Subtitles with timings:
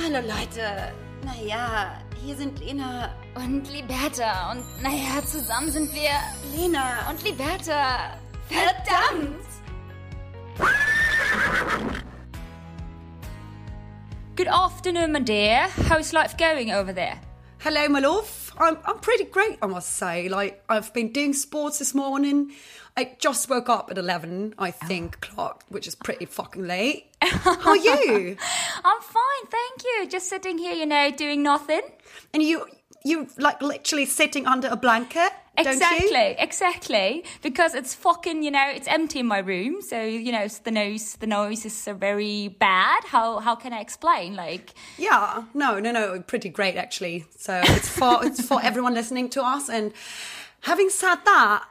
[0.00, 0.92] Hallo Leute.
[1.24, 4.52] Naja, hier sind Lena Und Liberta.
[4.52, 6.10] Und naja, zusammen sind wir
[6.54, 8.16] Lena und Liberta.
[8.48, 9.44] Verdammt!
[14.36, 15.66] Good afternoon, my dear.
[15.88, 17.20] How's life going over there?
[17.58, 18.52] Hello, my love.
[18.56, 20.28] I'm, I'm pretty great, I must say.
[20.28, 22.52] Like, I've been doing sports this morning.
[22.96, 24.86] I just woke up at 11, I oh.
[24.86, 27.07] think, clock, which is pretty fucking late.
[27.22, 28.36] How are you?
[28.84, 30.08] I'm fine, thank you.
[30.08, 31.82] Just sitting here, you know, doing nothing.
[32.32, 32.66] And you,
[33.04, 36.34] you like literally sitting under a blanket, don't Exactly, you?
[36.38, 37.24] exactly.
[37.42, 39.82] Because it's fucking, you know, it's empty in my room.
[39.82, 43.02] So, you know, the noise, the noises are very bad.
[43.04, 44.36] How, how can I explain?
[44.36, 47.24] Like, Yeah, no, no, no, pretty great actually.
[47.36, 49.68] So it's for it's for everyone listening to us.
[49.68, 49.92] And
[50.60, 51.64] having said that,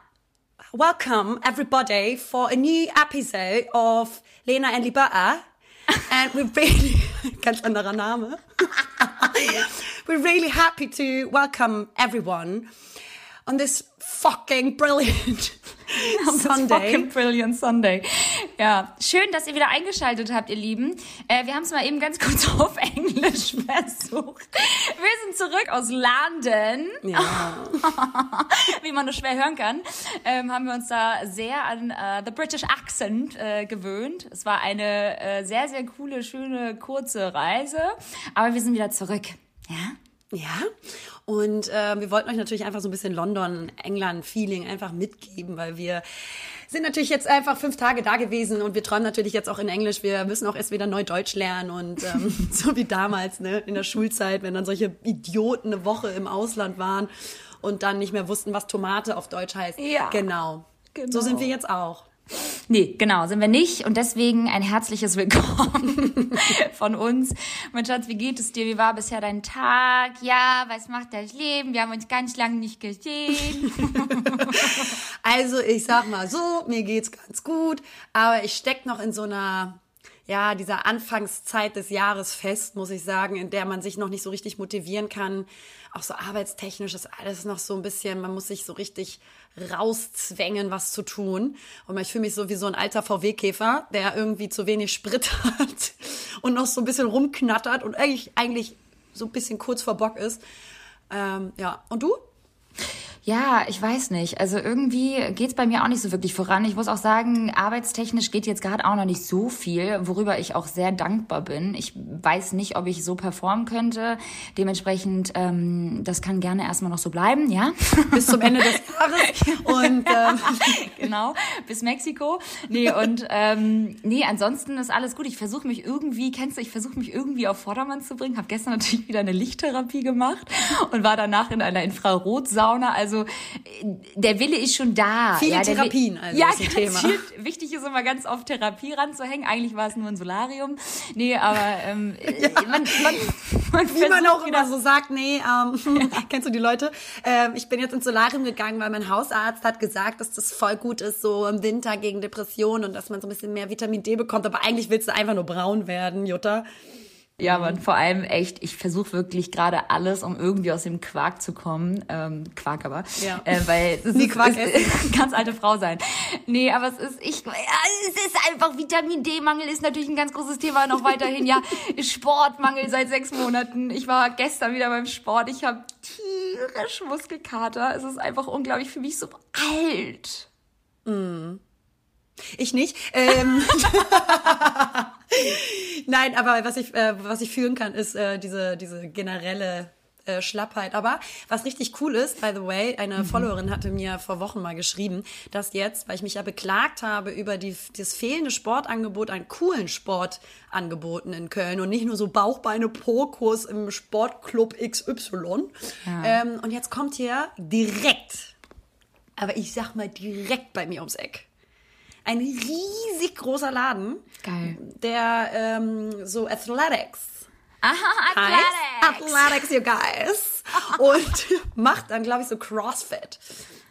[0.74, 5.12] welcome everybody for a new episode of Lena and Liberta.
[5.12, 5.94] Äh?
[6.10, 7.02] And we're really
[7.42, 8.36] ganz anderer Name.
[10.06, 12.68] we're really happy to welcome everyone
[13.48, 15.52] on this fucking brilliant
[16.38, 16.68] Sunday.
[16.92, 18.02] Fucking Brilliant Sunday.
[18.58, 20.94] Ja, schön, dass ihr wieder eingeschaltet habt, ihr Lieben.
[21.28, 24.48] Äh, wir haben es mal eben ganz kurz auf Englisch versucht.
[24.52, 27.56] Wir sind zurück aus London, Ja.
[28.82, 29.80] wie man nur schwer hören kann.
[30.26, 34.26] Ähm, haben wir uns da sehr an äh, the British Accent äh, gewöhnt.
[34.30, 37.80] Es war eine äh, sehr, sehr coole, schöne, kurze Reise.
[38.34, 39.26] Aber wir sind wieder zurück.
[39.70, 39.76] Ja?
[40.32, 40.62] Ja,
[41.24, 45.76] und äh, wir wollten euch natürlich einfach so ein bisschen London, England-Feeling einfach mitgeben, weil
[45.78, 46.02] wir
[46.68, 49.68] sind natürlich jetzt einfach fünf Tage da gewesen und wir träumen natürlich jetzt auch in
[49.68, 50.02] Englisch.
[50.02, 53.74] Wir müssen auch erst wieder neu Deutsch lernen und ähm, so wie damals ne, in
[53.74, 57.08] der Schulzeit, wenn dann solche Idioten eine Woche im Ausland waren
[57.62, 59.78] und dann nicht mehr wussten, was Tomate auf Deutsch heißt.
[59.78, 60.10] Ja.
[60.10, 60.66] Genau.
[60.94, 61.10] Genau.
[61.10, 62.07] So sind wir jetzt auch.
[62.68, 63.86] Nee, genau, sind wir nicht.
[63.86, 66.38] Und deswegen ein herzliches Willkommen
[66.72, 67.34] von uns.
[67.72, 68.66] Mein Schatz, wie geht es dir?
[68.66, 70.12] Wie war bisher dein Tag?
[70.20, 71.72] Ja, was macht das Leben?
[71.72, 73.72] Wir haben uns ganz lange nicht gesehen.
[75.22, 77.82] Also ich sag mal so, mir geht's ganz gut,
[78.14, 79.78] aber ich steck noch in so einer
[80.26, 84.22] ja, dieser Anfangszeit des Jahres fest, muss ich sagen, in der man sich noch nicht
[84.22, 85.46] so richtig motivieren kann.
[85.92, 89.20] Auch so arbeitstechnisch ist alles noch so ein bisschen, man muss sich so richtig
[89.70, 91.56] rauszwängen, was zu tun.
[91.86, 95.32] Und ich fühle mich so wie so ein alter VW-Käfer, der irgendwie zu wenig Sprit
[95.58, 95.92] hat
[96.42, 98.76] und noch so ein bisschen rumknattert und eigentlich, eigentlich
[99.12, 100.42] so ein bisschen kurz vor Bock ist.
[101.10, 102.16] Ähm, ja, und du?
[103.22, 104.40] Ja, ich weiß nicht.
[104.40, 106.64] Also irgendwie geht's bei mir auch nicht so wirklich voran.
[106.64, 110.54] Ich muss auch sagen, arbeitstechnisch geht jetzt gerade auch noch nicht so viel, worüber ich
[110.54, 111.74] auch sehr dankbar bin.
[111.74, 114.18] Ich weiß nicht, ob ich so performen könnte.
[114.56, 117.72] Dementsprechend, ähm, das kann gerne erstmal noch so bleiben, ja?
[118.10, 119.58] Bis zum Ende des Jahres.
[119.64, 120.38] Und ähm,
[120.98, 121.34] genau,
[121.66, 122.40] bis Mexiko.
[122.68, 125.26] Nee, und ähm, nee, ansonsten ist alles gut.
[125.26, 128.36] Ich versuche mich irgendwie, kennst du, ich versuche mich irgendwie auf Vordermann zu bringen.
[128.36, 130.46] Habe gestern natürlich wieder eine Lichttherapie gemacht
[130.90, 132.92] und war danach in einer Infrarotsauna.
[132.92, 133.24] Also äh,
[134.14, 135.36] der Wille ist schon da.
[135.38, 136.98] Viele ja, Therapien also ja, ist ein Thema.
[137.00, 139.46] Viel, wichtig ist immer ganz oft Therapie ranzuhängen.
[139.46, 140.76] Eigentlich war es nur ein Solarium.
[141.14, 142.16] Nee, aber ähm,
[142.68, 143.14] man, man,
[143.72, 146.90] man wie man auch wieder- immer so sagt, nee, ähm, kennst du die Leute?
[147.24, 150.76] Ähm, ich bin jetzt ins Solarium gegangen, weil mein Hausarzt hat gesagt, dass das voll
[150.76, 154.02] gut ist, so im Winter gegen Depressionen und dass man so ein bisschen mehr Vitamin
[154.02, 154.46] D bekommt.
[154.46, 156.64] Aber eigentlich willst du einfach nur braun werden, Jutta.
[157.40, 161.40] Ja, man, vor allem echt, ich versuche wirklich gerade alles, um irgendwie aus dem Quark
[161.40, 162.04] zu kommen.
[162.08, 163.04] Ähm, Quark aber.
[163.22, 163.40] Ja.
[163.44, 165.98] Äh, weil es ist, Quark es, ganz alte Frau sein.
[166.46, 167.52] Nee, aber es ist, ich, ja,
[168.08, 171.46] es ist einfach Vitamin D-Mangel ist natürlich ein ganz großes Thema noch weiterhin.
[171.46, 171.62] Ja,
[172.00, 173.90] Sportmangel seit sechs Monaten.
[173.90, 175.48] Ich war gestern wieder beim Sport.
[175.48, 177.94] Ich habe tierisch Muskelkater.
[177.94, 179.28] Es ist einfach unglaublich für mich so
[179.72, 180.48] alt.
[182.56, 182.96] Ich nicht.
[183.12, 183.62] Ähm,
[186.06, 189.90] Nein, aber was ich, äh, was ich fühlen kann, ist äh, diese, diese generelle
[190.28, 190.94] äh, Schlappheit.
[190.94, 194.74] Aber was richtig cool ist, by the way, eine Followerin hatte mir vor Wochen mal
[194.74, 199.48] geschrieben, dass jetzt, weil ich mich ja beklagt habe über die, das fehlende Sportangebot an
[199.48, 205.70] coolen Sportangeboten in Köln und nicht nur so Bauchbeine Po-Kurs im Sportclub XY.
[206.24, 208.56] Ähm, und jetzt kommt hier direkt,
[209.36, 211.47] aber ich sag mal direkt bei mir ums Eck.
[212.28, 214.76] Ein riesig großer Laden, Geil.
[215.02, 217.20] der ähm, so Athletics
[217.80, 217.94] Aha,
[218.36, 218.66] heißt.
[219.00, 219.34] Athletics.
[219.34, 220.62] Athletics, you guys.
[220.98, 223.38] Und macht dann, glaube ich, so CrossFit.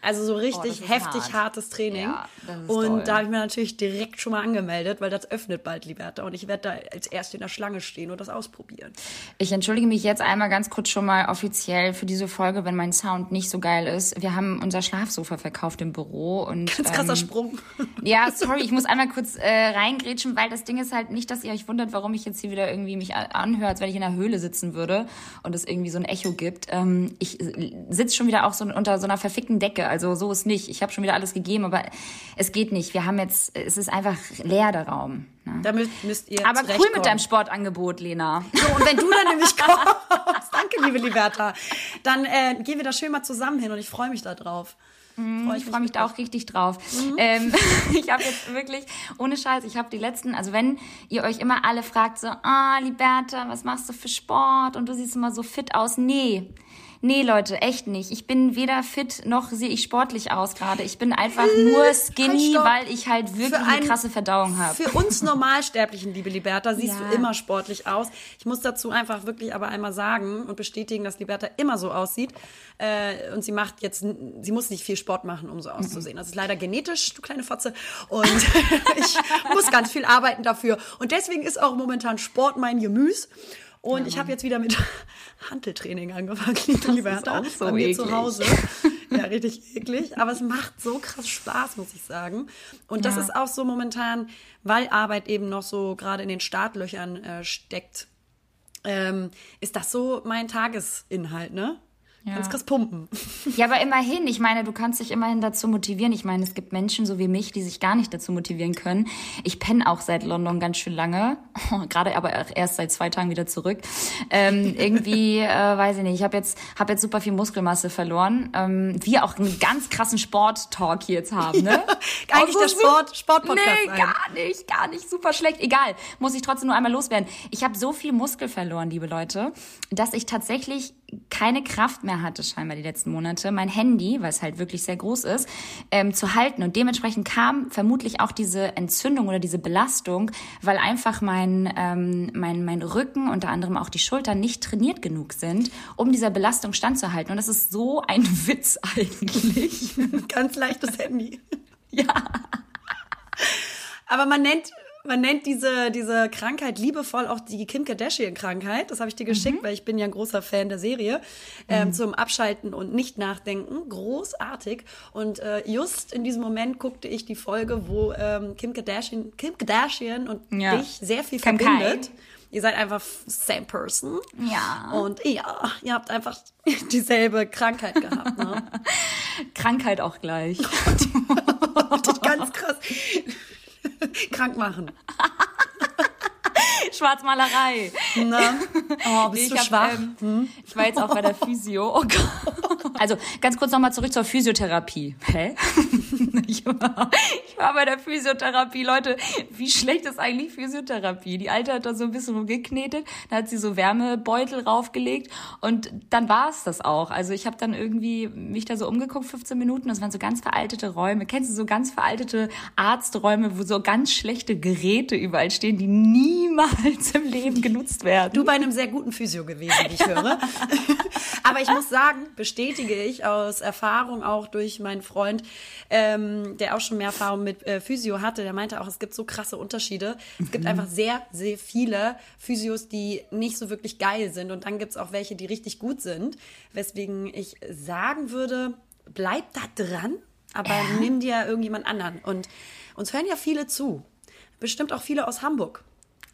[0.07, 1.33] Also so richtig ist heftig hart.
[1.33, 2.03] hartes Training.
[2.03, 2.29] Ja,
[2.67, 3.03] und doll.
[3.03, 6.23] da habe ich mir natürlich direkt schon mal angemeldet, weil das öffnet bald, Liberta.
[6.23, 8.93] Und ich werde da als Erste in der Schlange stehen und das ausprobieren.
[9.37, 12.93] Ich entschuldige mich jetzt einmal ganz kurz schon mal offiziell für diese Folge, wenn mein
[12.93, 14.21] Sound nicht so geil ist.
[14.21, 17.59] Wir haben unser Schlafsofa verkauft im Büro und Ganz krasser ähm, Sprung.
[18.03, 21.43] Ja, sorry, ich muss einmal kurz äh, reingrätschen, weil das Ding ist halt nicht, dass
[21.43, 24.03] ihr euch wundert, warum ich jetzt hier wieder irgendwie mich anhöre, als wenn ich in
[24.03, 25.07] einer Höhle sitzen würde
[25.43, 26.67] und es irgendwie so ein Echo gibt.
[26.69, 27.39] Ähm, ich
[27.89, 30.69] sitze schon wieder auch so unter so einer verfickten Decke, also so ist nicht.
[30.69, 31.83] Ich habe schon wieder alles gegeben, aber
[32.35, 32.93] es geht nicht.
[32.93, 35.25] Wir haben jetzt, es ist einfach leer der Raum.
[35.45, 35.59] Ne?
[35.63, 38.43] Da müsst, müsst ihr Aber cool mit deinem Sportangebot, Lena.
[38.53, 41.53] So, und wenn du dann nämlich kommst, danke, liebe Liberta,
[42.03, 44.75] dann äh, gehen wir da schön mal zusammen hin und ich freue mich da drauf.
[45.17, 46.77] Freu Ich freue mich da auch richtig drauf.
[46.93, 47.15] Mhm.
[47.17, 47.53] Ähm,
[47.95, 48.85] ich habe jetzt wirklich,
[49.17, 50.77] ohne Scheiß, ich habe die letzten, also wenn
[51.09, 54.75] ihr euch immer alle fragt, so, ah, Liberta, was machst du für Sport?
[54.75, 55.97] Und du siehst immer so fit aus.
[55.97, 56.53] Nee.
[57.01, 58.11] Nee, Leute, echt nicht.
[58.11, 60.83] Ich bin weder fit noch sehe ich sportlich aus gerade.
[60.83, 62.65] Ich bin einfach nur skinny, stopp.
[62.65, 64.73] weil ich halt wirklich eine einen- krasse Verdauung habe.
[64.75, 67.09] Für uns Normalsterblichen, liebe Liberta, siehst Ja.
[67.09, 68.07] du immer sportlich aus.
[68.39, 72.31] Ich muss dazu einfach wirklich aber einmal sagen und bestätigen, dass Liberta immer so aussieht.
[72.79, 74.03] Äh, und sie macht jetzt,
[74.41, 76.17] sie muss nicht viel Sport machen, um so auszusehen.
[76.17, 77.73] Das ist leider genetisch, du kleine Fotze.
[78.09, 78.25] Und
[78.97, 79.17] ich
[79.53, 80.77] muss ganz viel arbeiten dafür.
[80.99, 83.27] Und deswegen ist auch momentan Sport mein Gemüse.
[83.87, 84.77] Und ich habe jetzt wieder mit
[85.49, 86.57] Hanteltraining angefangen,
[86.95, 87.95] liebe auch so bei mir eklig.
[87.97, 88.43] zu Hause.
[89.09, 90.17] Ja, richtig eklig.
[90.17, 92.47] Aber es macht so krass Spaß, muss ich sagen.
[92.87, 93.21] Und das Ja.
[93.21, 94.29] ist auch so momentan,
[94.63, 98.07] weil Arbeit eben noch so gerade in den Startlöchern äh, steckt,
[98.83, 99.31] ähm,
[99.61, 101.79] ist das so mein Tagesinhalt, ne?
[102.27, 102.35] Ja.
[102.35, 103.07] Ganz krass pumpen.
[103.55, 106.11] Ja, aber immerhin, ich meine, du kannst dich immerhin dazu motivieren.
[106.11, 109.07] Ich meine, es gibt Menschen so wie mich, die sich gar nicht dazu motivieren können.
[109.45, 111.37] Ich penne auch seit London ganz schön lange,
[111.89, 113.79] gerade aber auch erst seit zwei Tagen wieder zurück.
[114.29, 118.49] Ähm, irgendwie, äh, weiß ich nicht, ich habe jetzt, hab jetzt super viel Muskelmasse verloren.
[118.53, 121.81] Ähm, wir auch einen ganz krassen Sport-Talk hier jetzt haben, ne?
[122.33, 123.97] Eigentlich Auch der so Sport- Sport-Podcast Nee, sein.
[123.97, 125.61] gar nicht, gar nicht, super schlecht.
[125.61, 127.25] Egal, muss ich trotzdem nur einmal loswerden.
[127.51, 129.53] Ich habe so viel Muskel verloren, liebe Leute,
[129.91, 130.93] dass ich tatsächlich
[131.29, 134.97] keine Kraft mehr hatte, scheinbar die letzten Monate, mein Handy, weil es halt wirklich sehr
[134.97, 135.47] groß ist,
[135.89, 136.63] ähm, zu halten.
[136.63, 140.31] Und dementsprechend kam vermutlich auch diese Entzündung oder diese Belastung,
[140.61, 145.33] weil einfach mein, ähm, mein, mein Rücken, unter anderem auch die Schultern, nicht trainiert genug
[145.33, 147.31] sind, um dieser Belastung standzuhalten.
[147.31, 149.95] Und das ist so ein Witz eigentlich.
[150.27, 151.39] Ganz leichtes Handy.
[151.91, 152.07] ja.
[154.07, 154.71] Aber man nennt,
[155.07, 158.91] man nennt diese, diese Krankheit liebevoll auch die Kim Kardashian-Krankheit.
[158.91, 161.21] Das habe ich dir geschickt, weil ich bin ja ein großer Fan der Serie.
[161.69, 163.89] Ähm, zum Abschalten und nicht nachdenken.
[163.89, 164.83] Großartig.
[165.13, 169.57] Und äh, just in diesem Moment guckte ich die Folge, wo ähm, Kim Kardashian, Kim
[169.57, 170.77] Kardashian und Ja.
[170.77, 172.11] dich sehr viel Kim verbindet.
[172.49, 174.19] Ihr seid einfach same person.
[174.49, 174.91] Ja.
[174.93, 176.37] Und ja, ihr habt einfach
[176.91, 178.37] dieselbe Krankheit gehabt.
[178.37, 178.63] Ne?
[179.53, 180.57] Krankheit auch gleich.
[182.21, 182.77] Ganz krass
[184.31, 184.91] krank machen.
[186.97, 187.91] Schwarzmalerei.
[188.15, 188.39] Ne?
[189.09, 189.89] Oh, bist Ich du hab, schwach?
[190.21, 191.95] ähm, Ich war jetzt auch bei der Physio.
[191.97, 192.11] Oh Gott.
[192.99, 195.15] Also ganz kurz nochmal zurück zur Physiotherapie.
[195.25, 195.53] Hä?
[196.49, 197.11] Ich war,
[197.45, 198.83] ich war bei der Physiotherapie.
[198.83, 199.17] Leute,
[199.51, 201.37] wie schlecht ist eigentlich Physiotherapie?
[201.37, 205.29] Die Alte hat da so ein bisschen rumgeknetet, da hat sie so Wärmebeutel raufgelegt
[205.59, 207.11] und dann war es das auch.
[207.11, 209.89] Also ich habe dann irgendwie mich da so umgeguckt, 15 Minuten.
[209.89, 211.25] Das waren so ganz veraltete Räume.
[211.25, 212.47] Kennst du so ganz veraltete
[212.77, 216.76] Arzträume, wo so ganz schlechte Geräte überall stehen, die niemals
[217.13, 218.33] im Leben genutzt werden?
[218.33, 220.39] Du bei einem sehr guten Physio gewesen, wie ich höre.
[221.43, 225.43] Aber ich muss sagen, bestätige ich aus Erfahrung auch durch meinen Freund,
[225.89, 229.13] ähm, der auch schon mehr Erfahrung mit äh, Physio hatte, der meinte auch, es gibt
[229.13, 230.17] so krasse Unterschiede.
[230.39, 234.51] Es gibt einfach sehr, sehr viele Physios, die nicht so wirklich geil sind.
[234.51, 236.37] Und dann gibt es auch welche, die richtig gut sind.
[236.73, 238.73] Weswegen ich sagen würde,
[239.13, 240.15] bleib da dran,
[240.53, 242.19] aber nimm dir irgendjemand anderen.
[242.19, 242.49] Und
[242.95, 244.03] uns hören ja viele zu.
[244.59, 245.83] Bestimmt auch viele aus Hamburg.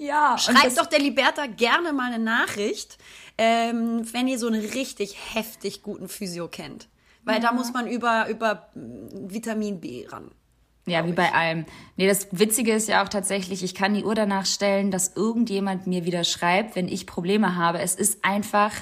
[0.04, 2.98] Ja, Schreibt doch der Liberta gerne mal eine Nachricht,
[3.38, 6.90] ähm, wenn ihr so einen richtig heftig guten Physio kennt.
[7.24, 10.32] Weil da muss man über, über mm, Vitamin B ran.
[10.86, 11.66] Ja, wie bei allem.
[11.96, 15.88] Nee, das Witzige ist ja auch tatsächlich, ich kann die Uhr danach stellen, dass irgendjemand
[15.88, 17.80] mir wieder schreibt, wenn ich Probleme habe.
[17.80, 18.74] Es ist einfach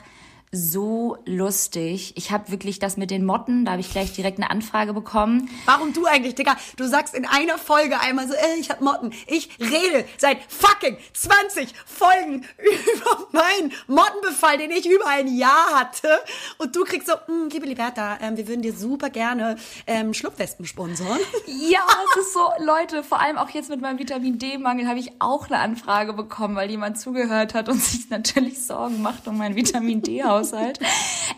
[0.51, 2.13] so lustig.
[2.17, 5.49] Ich habe wirklich das mit den Motten, da habe ich gleich direkt eine Anfrage bekommen.
[5.65, 6.57] Warum du eigentlich, Digga?
[6.75, 9.13] Du sagst in einer Folge einmal so, ey, ich hab Motten.
[9.27, 16.09] Ich rede seit fucking 20 Folgen über meinen Mottenbefall, den ich über ein Jahr hatte.
[16.57, 19.55] Und du kriegst so, "Mm, liebe Liberta, ähm, wir würden dir super gerne
[19.87, 21.19] ähm, Schlupfwespen sponsoren.
[21.47, 21.79] Ja,
[22.15, 25.47] es ist so, Leute, vor allem auch jetzt mit meinem Vitamin D-Mangel habe ich auch
[25.47, 30.01] eine Anfrage bekommen, weil jemand zugehört hat und sich natürlich Sorgen macht um meinen Vitamin
[30.41, 30.79] D-Haushalt.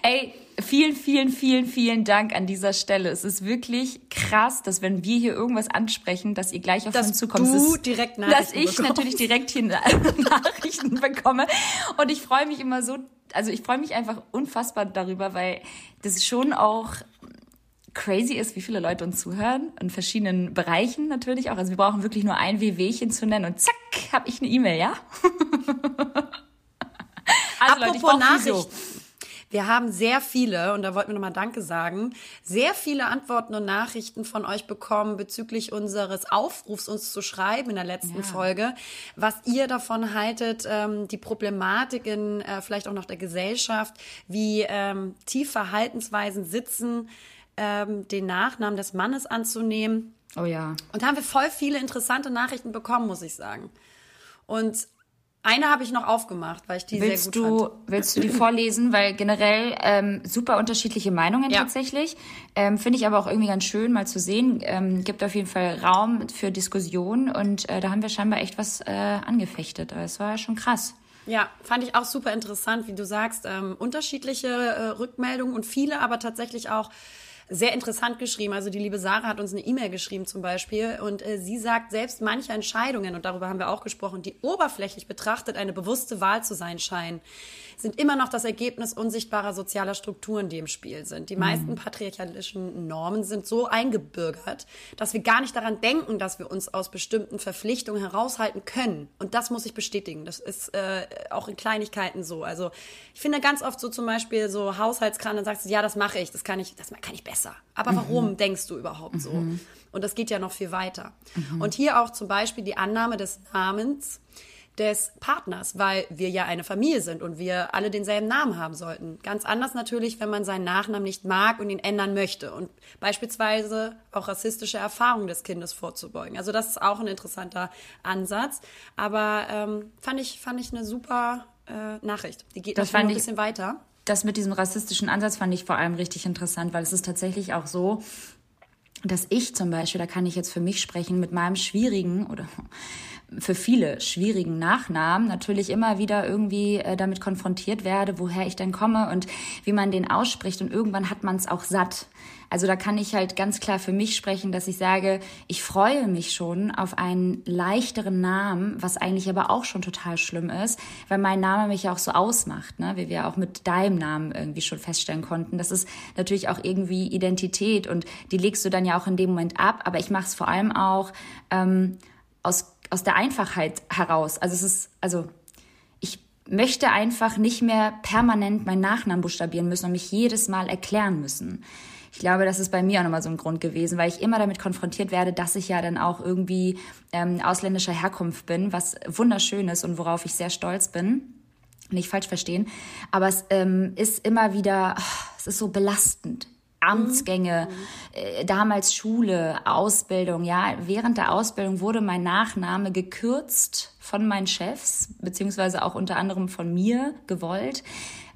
[0.01, 3.09] Ey, vielen, vielen, vielen, vielen Dank an dieser Stelle.
[3.09, 7.07] Es ist wirklich krass, dass wenn wir hier irgendwas ansprechen, dass ihr gleich auf dass
[7.07, 7.47] uns zukommt.
[7.47, 8.89] Du direkt Nachrichten Dass ich bekommst.
[8.89, 11.47] natürlich direkt hier Nachrichten bekomme.
[11.97, 12.97] Und ich freue mich immer so,
[13.33, 15.61] also ich freue mich einfach unfassbar darüber, weil
[16.01, 16.93] das schon auch
[17.93, 21.57] crazy ist, wie viele Leute uns zuhören, in verschiedenen Bereichen natürlich auch.
[21.57, 23.75] Also wir brauchen wirklich nur ein WWchen zu nennen und zack,
[24.11, 24.93] habe ich eine E-Mail, ja?
[27.59, 28.92] also Apropos Leute, ich Nachrichten.
[29.53, 33.65] Wir haben sehr viele, und da wollten wir nochmal Danke sagen, sehr viele Antworten und
[33.65, 38.23] Nachrichten von euch bekommen bezüglich unseres Aufrufs, uns zu schreiben in der letzten ja.
[38.23, 38.73] Folge,
[39.15, 43.93] was ihr davon haltet, ähm, die Problematik in äh, vielleicht auch noch der Gesellschaft,
[44.27, 47.07] wie ähm, tief Verhaltensweisen sitzen,
[47.55, 50.15] ähm, den Nachnamen des Mannes anzunehmen.
[50.35, 50.75] Oh ja.
[50.93, 53.69] Und da haben wir voll viele interessante Nachrichten bekommen, muss ich sagen.
[54.47, 54.87] Und
[55.43, 57.71] eine habe ich noch aufgemacht, weil ich die willst sehr gut du, fand.
[57.87, 58.93] Willst du die vorlesen?
[58.93, 61.59] Weil generell ähm, super unterschiedliche Meinungen ja.
[61.59, 62.15] tatsächlich.
[62.55, 64.59] Ähm, Finde ich aber auch irgendwie ganz schön mal zu sehen.
[64.63, 68.57] Ähm, gibt auf jeden Fall Raum für Diskussion und äh, da haben wir scheinbar echt
[68.57, 69.91] was äh, angefechtet.
[69.91, 70.95] Es war schon krass.
[71.25, 73.45] Ja, fand ich auch super interessant, wie du sagst.
[73.45, 76.89] Ähm, unterschiedliche äh, Rückmeldungen und viele aber tatsächlich auch
[77.49, 78.53] sehr interessant geschrieben.
[78.53, 81.91] Also die liebe Sarah hat uns eine E-Mail geschrieben zum Beispiel und äh, sie sagt,
[81.91, 86.43] selbst manche Entscheidungen, und darüber haben wir auch gesprochen, die oberflächlich betrachtet eine bewusste Wahl
[86.43, 87.21] zu sein scheinen,
[87.77, 91.29] sind immer noch das Ergebnis unsichtbarer sozialer Strukturen, die im Spiel sind.
[91.29, 91.41] Die mhm.
[91.41, 96.73] meisten patriarchalischen Normen sind so eingebürgert, dass wir gar nicht daran denken, dass wir uns
[96.73, 99.09] aus bestimmten Verpflichtungen heraushalten können.
[99.19, 100.25] Und das muss ich bestätigen.
[100.25, 102.43] Das ist äh, auch in Kleinigkeiten so.
[102.43, 102.71] Also
[103.13, 106.19] ich finde ganz oft so zum Beispiel so Haushaltskran, dann sagst du, ja, das mache
[106.19, 107.32] ich, das kann ich, das kann ich besser.
[107.75, 107.97] Aber mhm.
[107.97, 109.31] warum denkst du überhaupt so?
[109.31, 109.59] Mhm.
[109.91, 111.13] Und das geht ja noch viel weiter.
[111.35, 111.61] Mhm.
[111.61, 114.19] Und hier auch zum Beispiel die Annahme des Namens
[114.77, 119.19] des Partners, weil wir ja eine Familie sind und wir alle denselben Namen haben sollten.
[119.21, 123.95] Ganz anders natürlich, wenn man seinen Nachnamen nicht mag und ihn ändern möchte und beispielsweise
[124.11, 126.37] auch rassistische Erfahrungen des Kindes vorzubeugen.
[126.39, 127.69] Also das ist auch ein interessanter
[128.01, 128.61] Ansatz,
[128.95, 132.45] aber ähm, fand ich fand ich eine super äh, Nachricht.
[132.55, 133.79] Die geht das noch ein bisschen weiter.
[134.05, 137.53] Das mit diesem rassistischen Ansatz fand ich vor allem richtig interessant, weil es ist tatsächlich
[137.53, 138.03] auch so,
[139.03, 142.47] dass ich zum Beispiel, da kann ich jetzt für mich sprechen, mit meinem schwierigen oder
[143.39, 148.71] für viele schwierigen Nachnamen natürlich immer wieder irgendwie äh, damit konfrontiert werde, woher ich denn
[148.71, 149.27] komme und
[149.63, 150.61] wie man den ausspricht.
[150.61, 152.07] Und irgendwann hat man es auch satt.
[152.53, 156.07] Also da kann ich halt ganz klar für mich sprechen, dass ich sage, ich freue
[156.07, 161.17] mich schon auf einen leichteren Namen, was eigentlich aber auch schon total schlimm ist, weil
[161.17, 162.93] mein Name mich ja auch so ausmacht, ne?
[162.95, 165.57] wie wir auch mit deinem Namen irgendwie schon feststellen konnten.
[165.57, 169.31] Das ist natürlich auch irgendwie Identität und die legst du dann ja auch in dem
[169.31, 169.81] Moment ab.
[169.85, 171.11] Aber ich mache es vor allem auch
[171.49, 171.97] ähm,
[172.43, 174.37] aus aus der Einfachheit heraus.
[174.37, 175.27] Also es ist, also
[175.99, 181.19] ich möchte einfach nicht mehr permanent meinen Nachnamen buchstabieren müssen und mich jedes Mal erklären
[181.19, 181.63] müssen.
[182.11, 184.37] Ich glaube, das ist bei mir auch nochmal so ein Grund gewesen, weil ich immer
[184.37, 186.77] damit konfrontiert werde, dass ich ja dann auch irgendwie
[187.11, 191.33] ähm, ausländischer Herkunft bin, was wunderschön ist und worauf ich sehr stolz bin.
[191.89, 192.67] Nicht falsch verstehen.
[193.09, 196.47] Aber es ähm, ist immer wieder, oh, es ist so belastend.
[196.83, 198.19] Amtsgänge, mhm.
[198.19, 200.43] äh, damals Schule, Ausbildung.
[200.43, 206.49] Ja, während der Ausbildung wurde mein Nachname gekürzt von meinen Chefs, beziehungsweise auch unter anderem
[206.49, 207.83] von mir gewollt,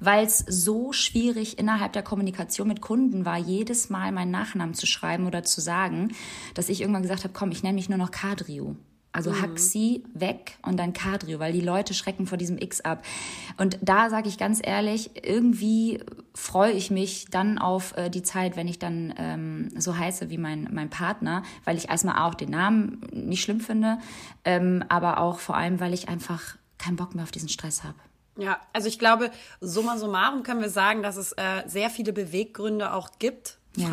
[0.00, 4.86] weil es so schwierig innerhalb der Kommunikation mit Kunden war, jedes Mal meinen Nachnamen zu
[4.86, 6.14] schreiben oder zu sagen,
[6.54, 8.76] dass ich irgendwann gesagt habe, komm, ich nenne mich nur noch Kadrio.
[9.10, 9.42] Also mhm.
[9.42, 13.02] Haxi weg und dann Cadrio, weil die Leute schrecken vor diesem X ab.
[13.56, 16.00] Und da sage ich ganz ehrlich, irgendwie
[16.34, 20.38] freue ich mich dann auf äh, die Zeit, wenn ich dann ähm, so heiße wie
[20.38, 23.98] mein, mein Partner, weil ich erstmal auch den Namen nicht schlimm finde,
[24.44, 27.98] ähm, aber auch vor allem, weil ich einfach keinen Bock mehr auf diesen Stress habe.
[28.36, 32.92] Ja, also ich glaube, summa summarum können wir sagen, dass es äh, sehr viele Beweggründe
[32.92, 33.88] auch gibt, ja.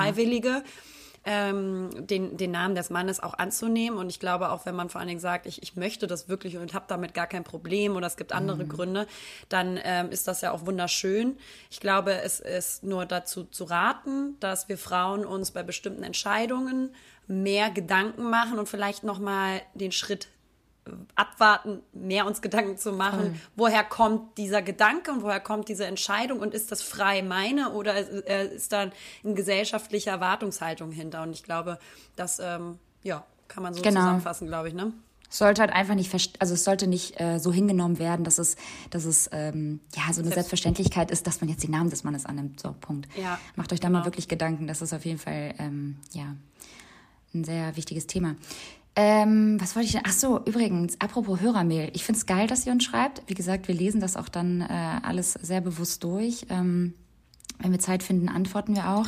[1.28, 3.98] Ähm, den, den Namen des Mannes auch anzunehmen.
[3.98, 6.58] Und ich glaube, auch wenn man vor allen Dingen sagt, ich, ich möchte das wirklich
[6.58, 8.70] und habe damit gar kein Problem oder es gibt andere mhm.
[8.70, 9.08] Gründe,
[9.50, 11.38] dann ähm, ist das ja auch wunderschön.
[11.72, 16.92] Ich glaube, es ist nur dazu zu raten, dass wir Frauen uns bei bestimmten Entscheidungen
[17.28, 20.28] mehr Gedanken machen und vielleicht noch mal den Schritt
[21.16, 23.36] abwarten, mehr uns Gedanken zu machen, Voll.
[23.56, 27.98] woher kommt dieser Gedanke und woher kommt diese Entscheidung und ist das frei meine oder
[27.98, 28.92] ist da
[29.24, 31.24] eine gesellschaftliche Erwartungshaltung hinter?
[31.24, 31.80] Und ich glaube,
[32.16, 34.02] das ähm, ja, kann man so genau.
[34.02, 34.94] zusammenfassen, glaube ich, ne?
[35.30, 38.56] sollte halt einfach nicht, also es sollte nicht äh, so hingenommen werden, dass es,
[38.90, 42.26] dass es ähm, ja so eine Selbstverständlichkeit ist, dass man jetzt den Namen des Mannes
[42.26, 42.60] annimmt.
[42.60, 43.08] So, Punkt.
[43.18, 44.00] Ja, Macht euch da genau.
[44.00, 44.68] mal wirklich Gedanken.
[44.68, 46.36] Das ist auf jeden Fall ähm, ja
[47.34, 48.36] ein sehr wichtiges Thema.
[48.98, 50.04] Ähm, was wollte ich denn?
[50.06, 51.92] Ach so, übrigens, apropos Hörermail.
[51.94, 53.24] Ich finde es geil, dass ihr uns schreibt.
[53.28, 56.46] Wie gesagt, wir lesen das auch dann äh, alles sehr bewusst durch.
[56.50, 56.94] Ähm,
[57.60, 59.08] Wenn wir Zeit finden, antworten wir auch.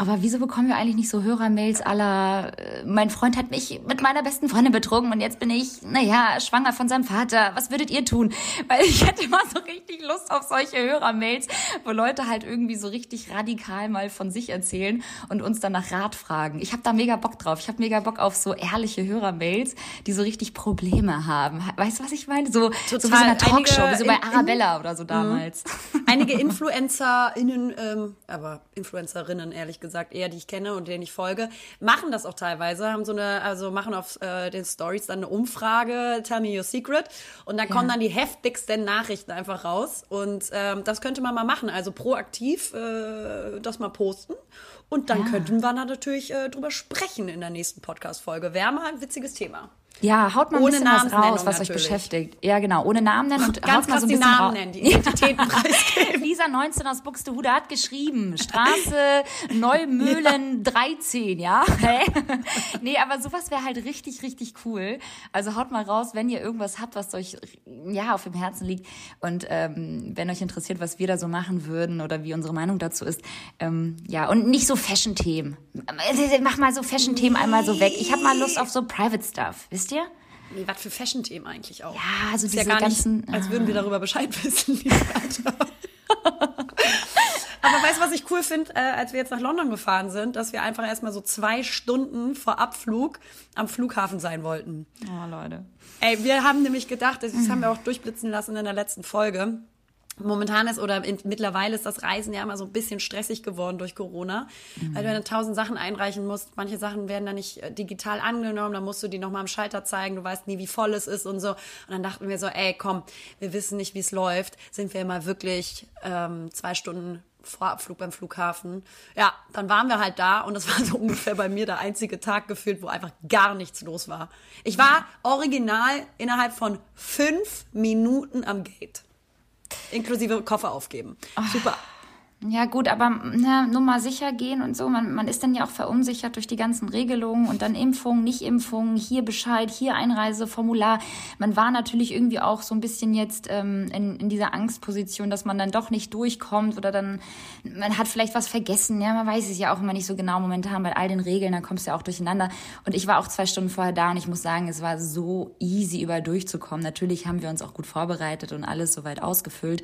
[0.00, 4.00] Aber wieso bekommen wir eigentlich nicht so Hörermails aller, äh, mein Freund hat mich mit
[4.00, 7.52] meiner besten Freundin betrogen und jetzt bin ich, naja, schwanger von seinem Vater.
[7.54, 8.32] Was würdet ihr tun?
[8.68, 11.48] Weil ich hätte immer so richtig Lust auf solche Hörermails,
[11.84, 15.92] wo Leute halt irgendwie so richtig radikal mal von sich erzählen und uns dann nach
[15.92, 16.60] Rat fragen.
[16.62, 17.60] Ich habe da mega Bock drauf.
[17.60, 19.74] Ich habe mega Bock auf so ehrliche Hörermails,
[20.06, 21.62] die so richtig Probleme haben.
[21.76, 22.50] Weißt du, was ich meine?
[22.50, 23.00] So, Total.
[23.00, 25.62] so wie so eine Talkshow, wie so bei Arabella in, oder so damals.
[26.06, 31.12] Einige InfluencerInnen, ähm, aber Influencerinnen ehrlich gesagt, gesagt, eher die ich kenne und denen ich
[31.12, 31.48] folge,
[31.80, 35.28] machen das auch teilweise, haben so eine, also machen auf äh, den Stories dann eine
[35.28, 37.06] Umfrage, Tell me your secret,
[37.44, 37.74] und dann ja.
[37.74, 40.04] kommen dann die heftigsten Nachrichten einfach raus.
[40.08, 44.34] Und ähm, das könnte man mal machen, also proaktiv äh, das mal posten.
[44.88, 45.30] Und dann ja.
[45.30, 48.54] könnten wir da natürlich äh, drüber sprechen in der nächsten Podcast-Folge.
[48.54, 49.70] Wäre mal ein witziges Thema.
[50.00, 52.38] Ja, haut mal ein bisschen was raus, was euch beschäftigt.
[52.42, 54.72] Ja, genau, ohne Namen nennen und Ganz haut mal so ein die bisschen Namen nennen,
[54.72, 56.22] die Identitäten preisgeben.
[56.22, 60.72] Lisa 19 aus Buxtehude hat geschrieben, Straße Neumühlen ja.
[60.72, 61.64] 13, ja?
[62.82, 64.98] nee, aber sowas wäre halt richtig, richtig cool.
[65.32, 67.36] Also haut mal raus, wenn ihr irgendwas habt, was euch
[67.86, 68.86] ja auf dem Herzen liegt
[69.20, 72.78] und ähm, wenn euch interessiert, was wir da so machen würden oder wie unsere Meinung
[72.78, 73.20] dazu ist.
[73.58, 75.56] Ähm, ja, und nicht so Fashion-Themen.
[76.42, 77.92] Mach mal so Fashion-Themen einmal so weg.
[77.98, 80.06] Ich habe mal Lust auf so Private Stuff, wisst wisst ihr?
[80.52, 81.94] Nee, was für Fashion-Themen eigentlich auch.
[81.94, 82.00] Ja,
[82.32, 83.78] also ist diese ja gar ganzen, nicht, als würden wir ah.
[83.78, 84.82] darüber Bescheid wissen.
[87.62, 90.34] Aber weißt du, was ich cool finde, äh, als wir jetzt nach London gefahren sind,
[90.34, 93.20] dass wir einfach erstmal so zwei Stunden vor Abflug
[93.54, 94.86] am Flughafen sein wollten.
[95.06, 95.64] Oh, Leute.
[96.00, 99.60] Ey, wir haben nämlich gedacht, das haben wir auch durchblitzen lassen in der letzten Folge,
[100.22, 103.78] Momentan ist oder in, mittlerweile ist das Reisen ja immer so ein bisschen stressig geworden
[103.78, 104.94] durch Corona, mhm.
[104.94, 106.56] weil du dann tausend Sachen einreichen musst.
[106.56, 109.84] Manche Sachen werden dann nicht äh, digital angenommen, dann musst du die nochmal am Schalter
[109.84, 111.50] zeigen, du weißt nie, wie voll es ist und so.
[111.50, 111.56] Und
[111.88, 113.02] dann dachten wir so, ey, komm,
[113.38, 117.98] wir wissen nicht, wie es läuft, sind wir mal wirklich ähm, zwei Stunden vor Abflug
[117.98, 118.82] beim Flughafen.
[119.16, 122.20] Ja, dann waren wir halt da und das war so ungefähr bei mir der einzige
[122.20, 124.28] Tag gefühlt, wo einfach gar nichts los war.
[124.64, 129.02] Ich war original innerhalb von fünf Minuten am Gate.
[129.90, 131.16] Inklusive Koffer aufgeben.
[131.34, 131.52] Ach.
[131.52, 131.76] Super.
[132.48, 134.88] Ja gut, aber na, nur mal sicher gehen und so.
[134.88, 138.40] Man, man ist dann ja auch verunsichert durch die ganzen Regelungen und dann Impfung, nicht
[138.40, 141.00] Impfung, hier Bescheid, hier Einreiseformular.
[141.38, 145.44] Man war natürlich irgendwie auch so ein bisschen jetzt ähm, in, in dieser Angstposition, dass
[145.44, 147.20] man dann doch nicht durchkommt oder dann,
[147.62, 149.02] man hat vielleicht was vergessen.
[149.02, 151.52] Ja, man weiß es ja auch immer nicht so genau momentan bei all den Regeln,
[151.52, 152.48] dann kommst du ja auch durcheinander.
[152.86, 155.56] Und ich war auch zwei Stunden vorher da und ich muss sagen, es war so
[155.58, 156.82] easy überall durchzukommen.
[156.82, 159.82] Natürlich haben wir uns auch gut vorbereitet und alles soweit ausgefüllt.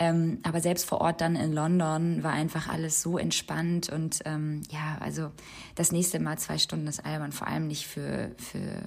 [0.00, 4.20] Ähm, aber selbst vor Ort dann in London London war einfach alles so entspannt und
[4.24, 5.30] ähm, ja, also
[5.74, 8.82] das nächste Mal zwei Stunden ist albern, vor allem nicht für, für,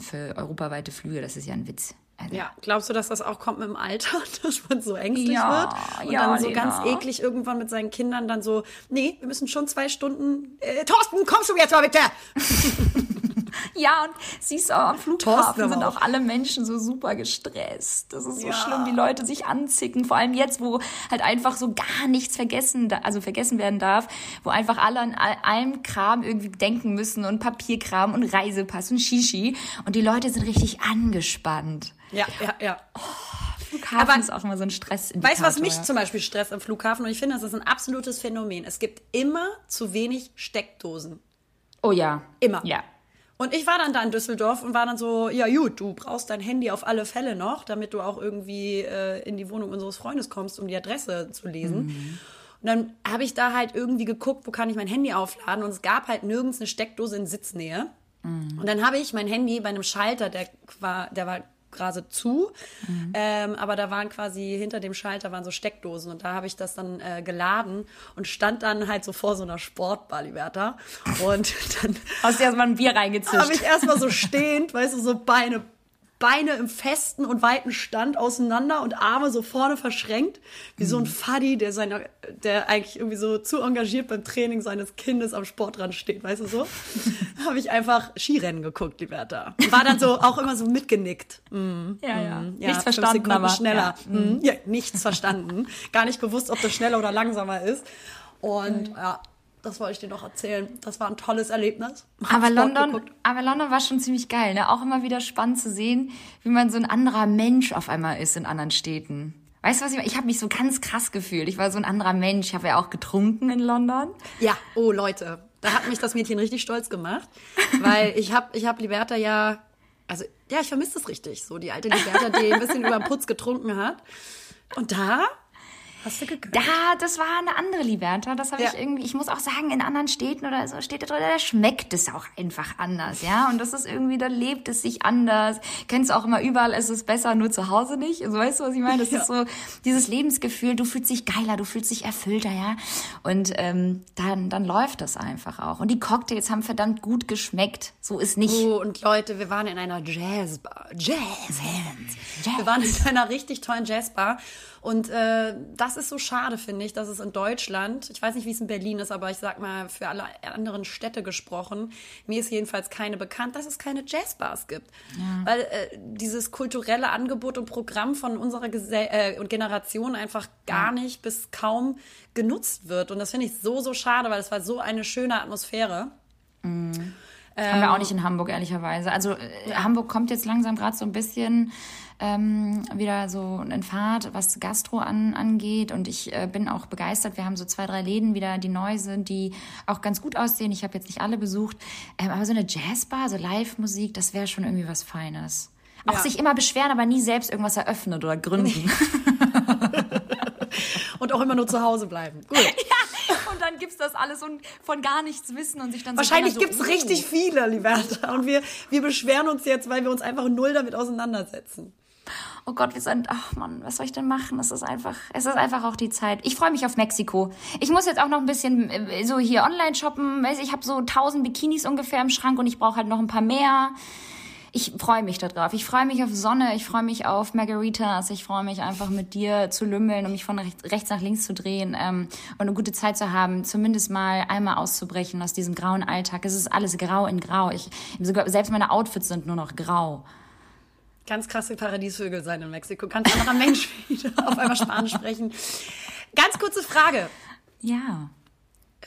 [0.00, 1.94] für europaweite Flüge, das ist ja ein Witz.
[2.20, 2.34] Also.
[2.34, 5.70] Ja, glaubst du, dass das auch kommt mit dem Alter, dass man so ängstlich ja,
[6.00, 9.28] wird und ja, dann so ganz eklig irgendwann mit seinen Kindern dann so, nee, wir
[9.28, 12.00] müssen schon zwei Stunden, äh, Thorsten, kommst du jetzt mal bitte?
[13.74, 18.12] Ja, und siehst auch am Flughafen sind auch alle Menschen so super gestresst.
[18.12, 18.52] Das ist so ja.
[18.52, 20.04] schlimm, wie Leute sich anzicken.
[20.04, 20.80] Vor allem jetzt, wo
[21.10, 24.08] halt einfach so gar nichts vergessen, also vergessen werden darf,
[24.42, 29.56] wo einfach alle an allem Kram irgendwie denken müssen und Papierkram und Reisepass und Shishi.
[29.84, 31.92] Und die Leute sind richtig angespannt.
[32.10, 32.76] Ja, ja, ja.
[32.96, 33.00] Oh.
[33.68, 35.12] Flughafen Aber ist auch immer so ein Stress.
[35.14, 37.04] Weißt du, was mich zum Beispiel stresst am Flughafen?
[37.04, 38.64] Und ich finde, das ist ein absolutes Phänomen.
[38.64, 41.20] Es gibt immer zu wenig Steckdosen.
[41.82, 42.22] Oh ja.
[42.40, 42.62] Immer.
[42.64, 42.82] Ja.
[43.40, 46.28] Und ich war dann da in Düsseldorf und war dann so, ja gut, du brauchst
[46.28, 49.96] dein Handy auf alle Fälle noch, damit du auch irgendwie äh, in die Wohnung unseres
[49.96, 51.86] Freundes kommst, um die Adresse zu lesen.
[51.86, 52.18] Mhm.
[52.60, 55.70] Und dann habe ich da halt irgendwie geguckt, wo kann ich mein Handy aufladen und
[55.70, 57.86] es gab halt nirgends eine Steckdose in Sitznähe.
[58.24, 58.58] Mhm.
[58.58, 60.48] Und dann habe ich mein Handy bei einem Schalter, der
[60.80, 62.50] war, der war gerade zu.
[62.86, 63.12] Mhm.
[63.14, 66.56] Ähm, aber da waren quasi hinter dem Schalter waren so Steckdosen und da habe ich
[66.56, 70.76] das dann äh, geladen und stand dann halt so vor so einer Sportbar, Liberta.
[71.24, 73.36] Und dann hast du erstmal ein Bier reingezischt.
[73.36, 75.62] Habe ich erstmal so stehend, weißt du, so Beine
[76.18, 80.40] Beine im festen und weiten Stand auseinander und Arme so vorne verschränkt,
[80.76, 80.88] wie mhm.
[80.88, 81.06] so ein mhm.
[81.06, 82.00] Faddy, der seiner,
[82.42, 86.46] der eigentlich irgendwie so zu engagiert beim Training seines Kindes am Sportrand steht, weißt du
[86.46, 86.66] so?
[87.46, 89.54] habe ich einfach Skirennen geguckt, Liberta.
[89.70, 91.40] War dann so auch immer so mitgenickt.
[91.50, 91.98] Mhm.
[92.02, 92.40] Ja, ja.
[92.40, 92.56] Mhm.
[92.58, 92.68] ja.
[92.68, 93.94] Nichts verstanden, aber schneller.
[94.12, 94.18] Ja.
[94.18, 94.40] Mhm.
[94.42, 95.68] ja, nichts verstanden.
[95.92, 97.86] Gar nicht gewusst, ob das schneller oder langsamer ist.
[98.40, 99.20] Und ja,
[99.68, 100.68] das wollte ich dir noch erzählen.
[100.80, 102.06] Das war ein tolles Erlebnis.
[102.28, 104.70] Aber London, aber London war schon ziemlich geil, ne?
[104.70, 106.10] Auch immer wieder spannend zu sehen,
[106.42, 109.34] wie man so ein anderer Mensch auf einmal ist in anderen Städten.
[109.62, 111.48] Weißt du was ich Ich habe mich so ganz krass gefühlt.
[111.48, 112.48] Ich war so ein anderer Mensch.
[112.48, 114.08] Ich habe ja auch getrunken in London.
[114.40, 117.28] Ja, oh Leute, da hat mich das Mädchen richtig stolz gemacht,
[117.80, 119.58] weil ich habe ich hab Liberta ja
[120.08, 123.04] also ja, ich vermisse es richtig, so die alte Liberta, die ein bisschen über den
[123.04, 124.02] Putz getrunken hat.
[124.74, 125.26] Und da
[126.08, 126.56] Hast du gegönnt?
[126.56, 126.60] Da,
[126.98, 128.34] das war eine andere Liberta.
[128.34, 128.70] Das habe Ja.
[128.72, 131.92] ich irgendwie, ich muss auch sagen, in anderen Städten oder so Städte drin, da schmeckt
[131.92, 133.48] es auch einfach anders, ja.
[133.50, 135.58] Und das ist irgendwie, da lebt es sich anders.
[135.86, 138.22] Kennst du auch immer überall, ist es besser, nur zu Hause nicht.
[138.24, 138.98] Also weißt du, was ich meine?
[138.98, 139.20] Das Ja.
[139.20, 139.44] ist so
[139.84, 142.76] dieses Lebensgefühl, du fühlst dich geiler, du fühlst dich erfüllter, ja.
[143.22, 145.80] Und ähm, dann, dann läuft das einfach auch.
[145.80, 147.92] Und die Cocktails haben verdammt gut geschmeckt.
[148.00, 148.54] So ist nicht.
[148.64, 150.86] Oh, und Leute, wir waren in einer Jazzbar.
[150.96, 152.16] Jazzhands.
[152.56, 154.38] Wir waren in einer richtig tollen Jazzbar.
[154.88, 158.46] Und äh, das ist so schade, finde ich, dass es in Deutschland, ich weiß nicht,
[158.46, 161.92] wie es in Berlin ist, aber ich sag mal für alle anderen Städte gesprochen,
[162.26, 164.90] mir ist jedenfalls keine bekannt, dass es keine Jazzbars gibt.
[165.44, 171.20] Weil äh, dieses kulturelle Angebot und Programm von unserer Gesell äh, Generation einfach gar nicht
[171.20, 171.98] bis kaum
[172.32, 173.10] genutzt wird.
[173.10, 176.12] Und das finde ich so, so schade, weil es war so eine schöne Atmosphäre.
[177.58, 179.12] Haben Ähm, wir auch nicht in Hamburg, ehrlicherweise.
[179.12, 181.72] Also äh, Hamburg kommt jetzt langsam gerade so ein bisschen
[182.20, 185.92] ähm, wieder so in Fahrt, was Gastro an, angeht.
[185.92, 187.36] Und ich äh, bin auch begeistert.
[187.36, 189.52] Wir haben so zwei, drei Läden wieder, die neu sind, die
[189.86, 190.72] auch ganz gut aussehen.
[190.72, 191.76] Ich habe jetzt nicht alle besucht.
[192.18, 195.70] Ähm, aber so eine Jazzbar, so Live-Musik, das wäre schon irgendwie was Feines.
[196.06, 196.20] Auch Ja.
[196.20, 198.90] sich immer beschweren, aber nie selbst irgendwas eröffnet oder gründen.
[201.18, 202.40] Und auch immer nur zu Hause bleiben.
[202.46, 202.58] Gut.
[203.52, 206.60] und dann gibt's das alles und von gar nichts wissen und sich dann Wahrscheinlich so,
[206.60, 206.84] gibt's uh.
[206.84, 208.32] richtig viele, Liberta.
[208.34, 211.92] Und wir, wir beschweren uns jetzt, weil wir uns einfach null damit auseinandersetzen.
[212.68, 214.60] Oh Gott, wir sind, ach Mann, was soll ich denn machen?
[214.60, 216.40] Es ist einfach, es ist einfach auch die Zeit.
[216.42, 217.50] Ich freue mich auf Mexiko.
[217.80, 220.46] Ich muss jetzt auch noch ein bisschen äh, so hier online shoppen.
[220.60, 223.40] Ich habe so 1000 Bikinis ungefähr im Schrank und ich brauche halt noch ein paar
[223.40, 223.88] mehr.
[224.72, 225.72] Ich freue mich darauf.
[225.72, 226.74] Ich freue mich auf Sonne.
[226.74, 228.28] Ich freue mich auf Margaritas.
[228.28, 231.54] Ich freue mich einfach mit dir zu lümmeln und mich von rechts, nach links zu
[231.54, 232.28] drehen ähm,
[232.58, 233.64] und eine gute Zeit zu haben.
[233.64, 236.44] Zumindest mal einmal auszubrechen aus diesem grauen Alltag.
[236.44, 237.70] Es ist alles grau in grau.
[237.70, 240.22] Ich selbst meine Outfits sind nur noch grau.
[241.28, 243.06] Ganz krasse Paradiesvögel sein in Mexiko.
[243.06, 245.52] Ganz anderer Mensch wieder auf einmal Spanisch sprechen.
[246.34, 247.28] Ganz kurze Frage.
[247.82, 248.30] Ja.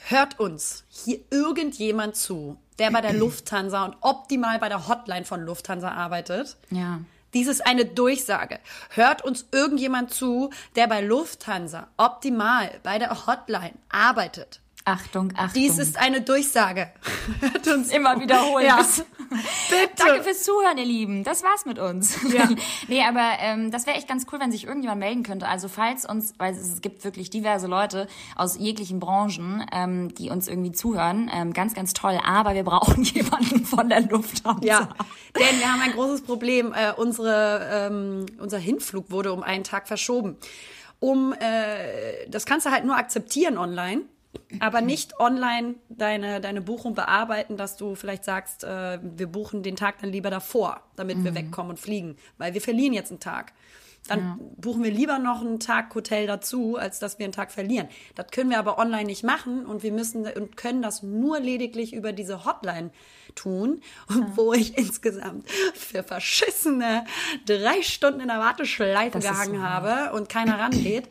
[0.08, 5.42] Hört uns hier irgendjemand zu, der bei der Lufthansa und optimal bei der Hotline von
[5.42, 6.58] Lufthansa arbeitet?
[6.70, 7.00] Ja.
[7.34, 8.60] Dies ist eine Durchsage.
[8.92, 14.61] Hört uns irgendjemand zu, der bei Lufthansa optimal bei der Hotline arbeitet?
[14.86, 15.62] Achtung, Achtung.
[15.62, 16.90] Dies ist eine Durchsage.
[17.40, 18.66] Hört uns immer wiederholen.
[18.66, 18.78] Ja.
[19.70, 19.92] Bitte.
[19.96, 21.24] Danke fürs Zuhören, ihr Lieben.
[21.24, 22.18] Das war's mit uns.
[22.34, 22.50] Ja.
[22.88, 25.48] nee, aber ähm, das wäre echt ganz cool, wenn sich irgendjemand melden könnte.
[25.48, 30.48] Also falls uns, weil es gibt wirklich diverse Leute aus jeglichen Branchen, ähm, die uns
[30.48, 32.20] irgendwie zuhören, ähm, ganz, ganz toll.
[32.26, 34.66] Aber wir brauchen jemanden von der Lufthansa.
[34.66, 34.90] Ja,
[35.40, 36.74] denn wir haben ein großes Problem.
[36.74, 40.38] Äh, unsere, ähm, unser Hinflug wurde um einen Tag verschoben.
[41.00, 44.04] Um, äh, das kannst du halt nur akzeptieren online,
[44.60, 49.76] aber nicht online deine, deine Buchung bearbeiten, dass du vielleicht sagst, äh, wir buchen den
[49.76, 53.54] Tag dann lieber davor, damit wir wegkommen und fliegen, weil wir verlieren jetzt einen Tag.
[54.08, 57.88] Dann buchen wir lieber noch einen Tag Hotel dazu, als dass wir einen Tag verlieren.
[58.16, 61.94] Das können wir aber online nicht machen und wir müssen und können das nur lediglich
[61.94, 62.90] über diese Hotline
[63.36, 67.06] tun, und wo ich insgesamt für verschissene
[67.46, 71.08] drei Stunden in der Warteschleife Das gehangen so habe und keiner rangeht.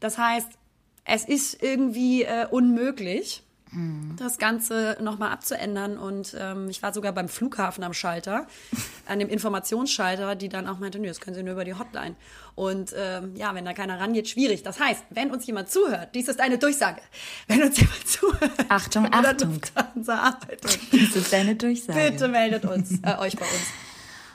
[0.00, 0.48] Das heißt,
[1.06, 3.42] es ist irgendwie äh, unmöglich,
[4.16, 5.98] das Ganze nochmal abzuändern.
[5.98, 8.46] Und ähm, ich war sogar beim Flughafen am Schalter,
[9.06, 12.16] an dem Informationsschalter, die dann auch meinte, nö, das können Sie nur über die Hotline.
[12.54, 14.62] Und ähm, ja, wenn da keiner rangeht, schwierig.
[14.62, 17.02] Das heißt, wenn uns jemand zuhört, dies ist eine Durchsage,
[17.48, 19.60] wenn uns jemand zuhört, Achtung, Achtung.
[20.62, 22.12] Das ist deine Durchsage.
[22.12, 23.72] bitte meldet uns, äh, euch bei uns.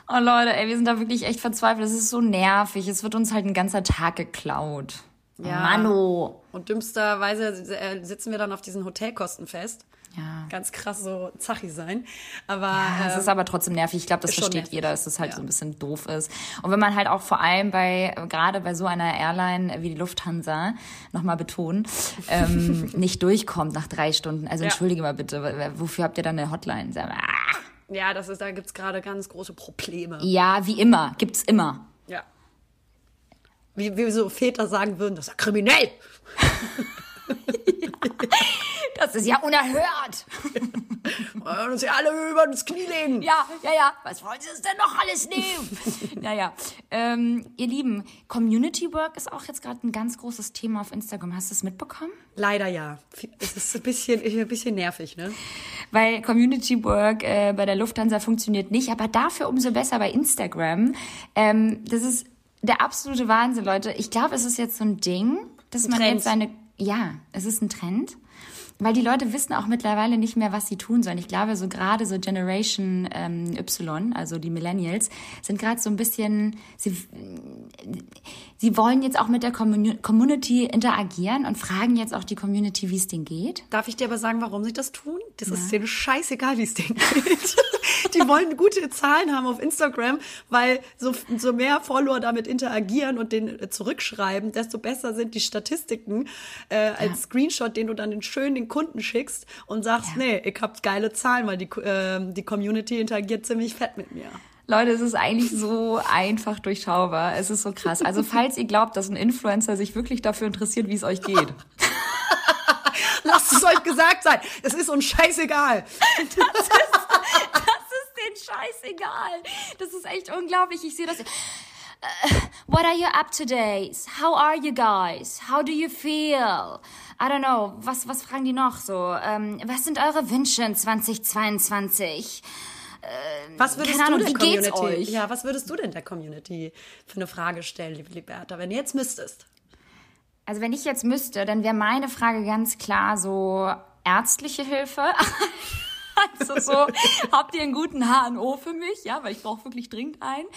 [0.07, 1.85] Oh Leute, ey, wir sind da wirklich echt verzweifelt.
[1.87, 2.87] Es ist so nervig.
[2.87, 4.95] Es wird uns halt ein ganzer Tag geklaut.
[5.43, 5.59] Ja.
[5.61, 6.41] Mano.
[6.51, 9.85] Und dümmsterweise äh, sitzen wir dann auf diesen Hotelkosten fest.
[10.17, 10.45] Ja.
[10.49, 12.03] Ganz krass so Zachi sein.
[12.45, 13.97] Aber Ja, es äh, ist aber trotzdem nervig.
[14.01, 14.73] Ich glaube, das versteht nervig.
[14.73, 15.35] jeder, dass es halt Ja.
[15.37, 16.29] so ein bisschen doof ist.
[16.63, 19.95] Und wenn man halt auch vor allem bei, gerade bei so einer Airline wie die
[19.95, 20.73] Lufthansa,
[21.13, 21.87] nochmal betonen,
[22.27, 24.49] ähm, nicht durchkommt nach drei Stunden.
[24.49, 24.69] Also Ja.
[24.69, 26.91] entschuldige mal bitte, wofür habt ihr dann eine Hotline?
[26.97, 27.17] Ah.
[27.89, 30.17] ja, das ist, da gibt's gerade ganz große Probleme.
[30.23, 31.85] Ja, wie immer, gibt's immer.
[33.75, 33.83] Ja.
[33.83, 35.89] Wie, wie so Väter sagen würden, das ist ja kriminell.
[39.01, 40.25] Das ist ja unerhört.
[41.33, 43.23] Und uns ja alle über das Knie legen.
[43.23, 43.93] Ja, ja, ja.
[44.03, 46.21] Was wollen Sie uns denn noch alles nehmen?
[46.21, 46.53] naja,
[46.91, 51.35] ähm, ihr Lieben, Community Work ist auch jetzt gerade ein ganz großes Thema auf Instagram.
[51.35, 52.11] Hast du es mitbekommen?
[52.35, 52.99] Leider ja.
[53.39, 55.33] Es ist ein bisschen, ein bisschen nervig, ne?
[55.89, 60.93] Weil Community Work äh, bei der Lufthansa funktioniert nicht, aber dafür umso besser bei Instagram.
[61.33, 62.27] Ähm, das ist
[62.61, 63.91] der absolute Wahnsinn, Leute.
[63.91, 66.13] Ich glaube, es ist jetzt so ein Ding, dass man Trend.
[66.13, 68.17] jetzt seine, ja, es ist ein Trend.
[68.83, 71.19] Weil die Leute wissen auch mittlerweile nicht mehr, was sie tun sollen.
[71.19, 75.11] Ich glaube, so gerade so Generation ähm, Y, also die Millennials,
[75.43, 76.97] sind gerade so ein bisschen, sie,
[78.57, 82.97] Sie wollen jetzt auch mit der Community interagieren und fragen jetzt auch die Community, wie
[82.97, 83.63] es denen geht.
[83.69, 85.19] Darf ich dir aber sagen, warum sie das tun?
[85.37, 85.55] Das ja.
[85.55, 87.55] ist denen scheißegal, wie es denen geht.
[88.21, 93.31] die wollen gute Zahlen haben auf Instagram, weil so, so mehr Follower damit interagieren und
[93.31, 96.27] den äh, zurückschreiben, desto besser sind die Statistiken
[96.69, 97.15] äh, als ja.
[97.15, 100.23] Screenshot, den du dann den schön den Kunden schickst und sagst, ja.
[100.23, 104.29] nee, ich hab geile Zahlen, weil die, äh, die Community interagiert ziemlich fett mit mir.
[104.67, 107.35] Leute, es ist eigentlich so einfach durchschaubar.
[107.35, 108.01] Es ist so krass.
[108.01, 111.35] Also falls ihr glaubt, dass ein Influencer sich wirklich dafür interessiert, wie es euch geht.
[113.23, 114.39] Lasst es euch gesagt sein.
[114.63, 115.83] Es ist uns scheißegal.
[116.17, 116.71] Das ist,
[118.29, 119.43] das ist den scheißegal.
[119.77, 120.83] Das ist echt unglaublich.
[120.83, 121.19] Ich sehe das.
[121.19, 124.07] Uh, what are you up to days?
[124.19, 125.39] How are you guys?
[125.49, 126.79] How do you feel?
[127.19, 127.73] I don't know.
[127.77, 129.15] Was, was fragen die noch so?
[129.23, 132.41] Ähm, was sind eure Wünsche in 2022?
[133.01, 133.07] Äh,
[133.57, 135.11] was würdest du Ahnung, der Community?
[135.11, 136.73] Ja, was würdest du denn der Community
[137.05, 139.45] für eine Frage stellen, liebe Liberta, wenn du jetzt müsstest?
[140.45, 143.71] Also wenn ich jetzt müsste, dann wäre meine Frage ganz klar so
[144.03, 145.03] ärztliche Hilfe.
[146.39, 146.87] also so,
[147.31, 149.03] habt ihr einen guten HNO für mich?
[149.03, 150.47] Ja, weil ich brauche wirklich dringend einen.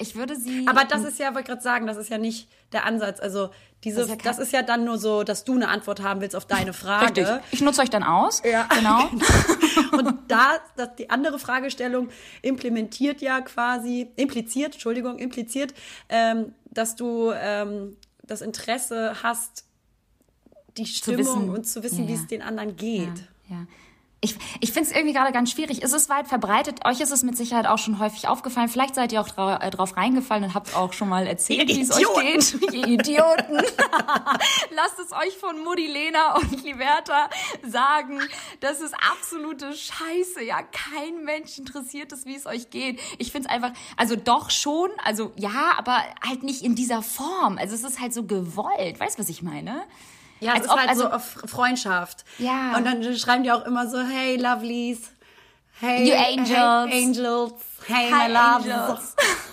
[0.00, 0.66] Ich würde sie.
[0.68, 3.18] Aber das ist ja, wollte gerade sagen, das ist ja nicht der Ansatz.
[3.18, 3.50] Also
[3.82, 6.20] diese, das ist, ja das ist, ja dann nur so, dass du eine Antwort haben
[6.20, 7.20] willst auf deine Frage.
[7.20, 7.26] Richtig.
[7.50, 8.42] Ich nutze euch dann aus.
[8.44, 8.68] Ja.
[8.74, 9.08] Genau.
[9.92, 12.08] Und da, das, die andere Fragestellung
[12.42, 15.74] implementiert ja quasi, impliziert, Entschuldigung, impliziert,
[16.08, 19.64] ähm, dass du ähm, das Interesse hast,
[20.76, 23.28] die Stimmung wissen, und zu wissen, ja, wie es den anderen geht.
[23.48, 23.66] Ja
[24.20, 25.80] ich, ich finde es irgendwie gerade ganz schwierig.
[25.82, 26.84] Es ist weit verbreitet.
[26.84, 28.68] Euch ist es mit Sicherheit auch schon häufig aufgefallen.
[28.68, 31.80] Vielleicht seid ihr auch dra äh, drauf reingefallen und habt auch schon mal erzählt, wie
[31.80, 32.72] es euch geht.
[32.74, 33.56] Ihr Idioten.
[34.74, 37.30] Lasst es euch von Mutti Lena und Liberta
[37.64, 38.18] sagen.
[38.58, 40.42] Das ist absolute Scheiße.
[40.42, 43.00] Ja, kein Mensch interessiert es, wie es euch geht.
[43.18, 47.56] Ich finde es einfach, also doch schon, also ja, aber halt nicht in dieser Form.
[47.56, 48.98] Also es ist halt so gewollt.
[48.98, 49.84] Weißt du, was ich meine?
[50.40, 52.24] Ja, es ist ob, halt also, so auf Freundschaft.
[52.38, 52.76] Ja.
[52.76, 55.10] Und dann schreiben die auch immer so, hey, Lovelies.
[55.80, 56.92] Hey, you angels.
[56.92, 57.52] Hey, angels.
[57.86, 59.14] Hey, Hi, my loves.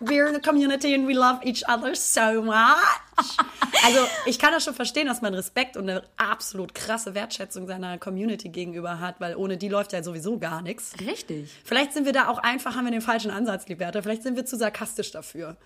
[0.00, 3.36] We're in a community and we love each other so much.
[3.84, 7.98] Also ich kann das schon verstehen, dass man Respekt und eine absolut krasse Wertschätzung seiner
[7.98, 10.92] Community gegenüber hat, weil ohne die läuft ja sowieso gar nichts.
[11.00, 11.50] Richtig.
[11.64, 14.02] Vielleicht sind wir da auch einfach, haben wir den falschen Ansatz, Liberta.
[14.02, 15.56] Vielleicht sind wir zu sarkastisch dafür.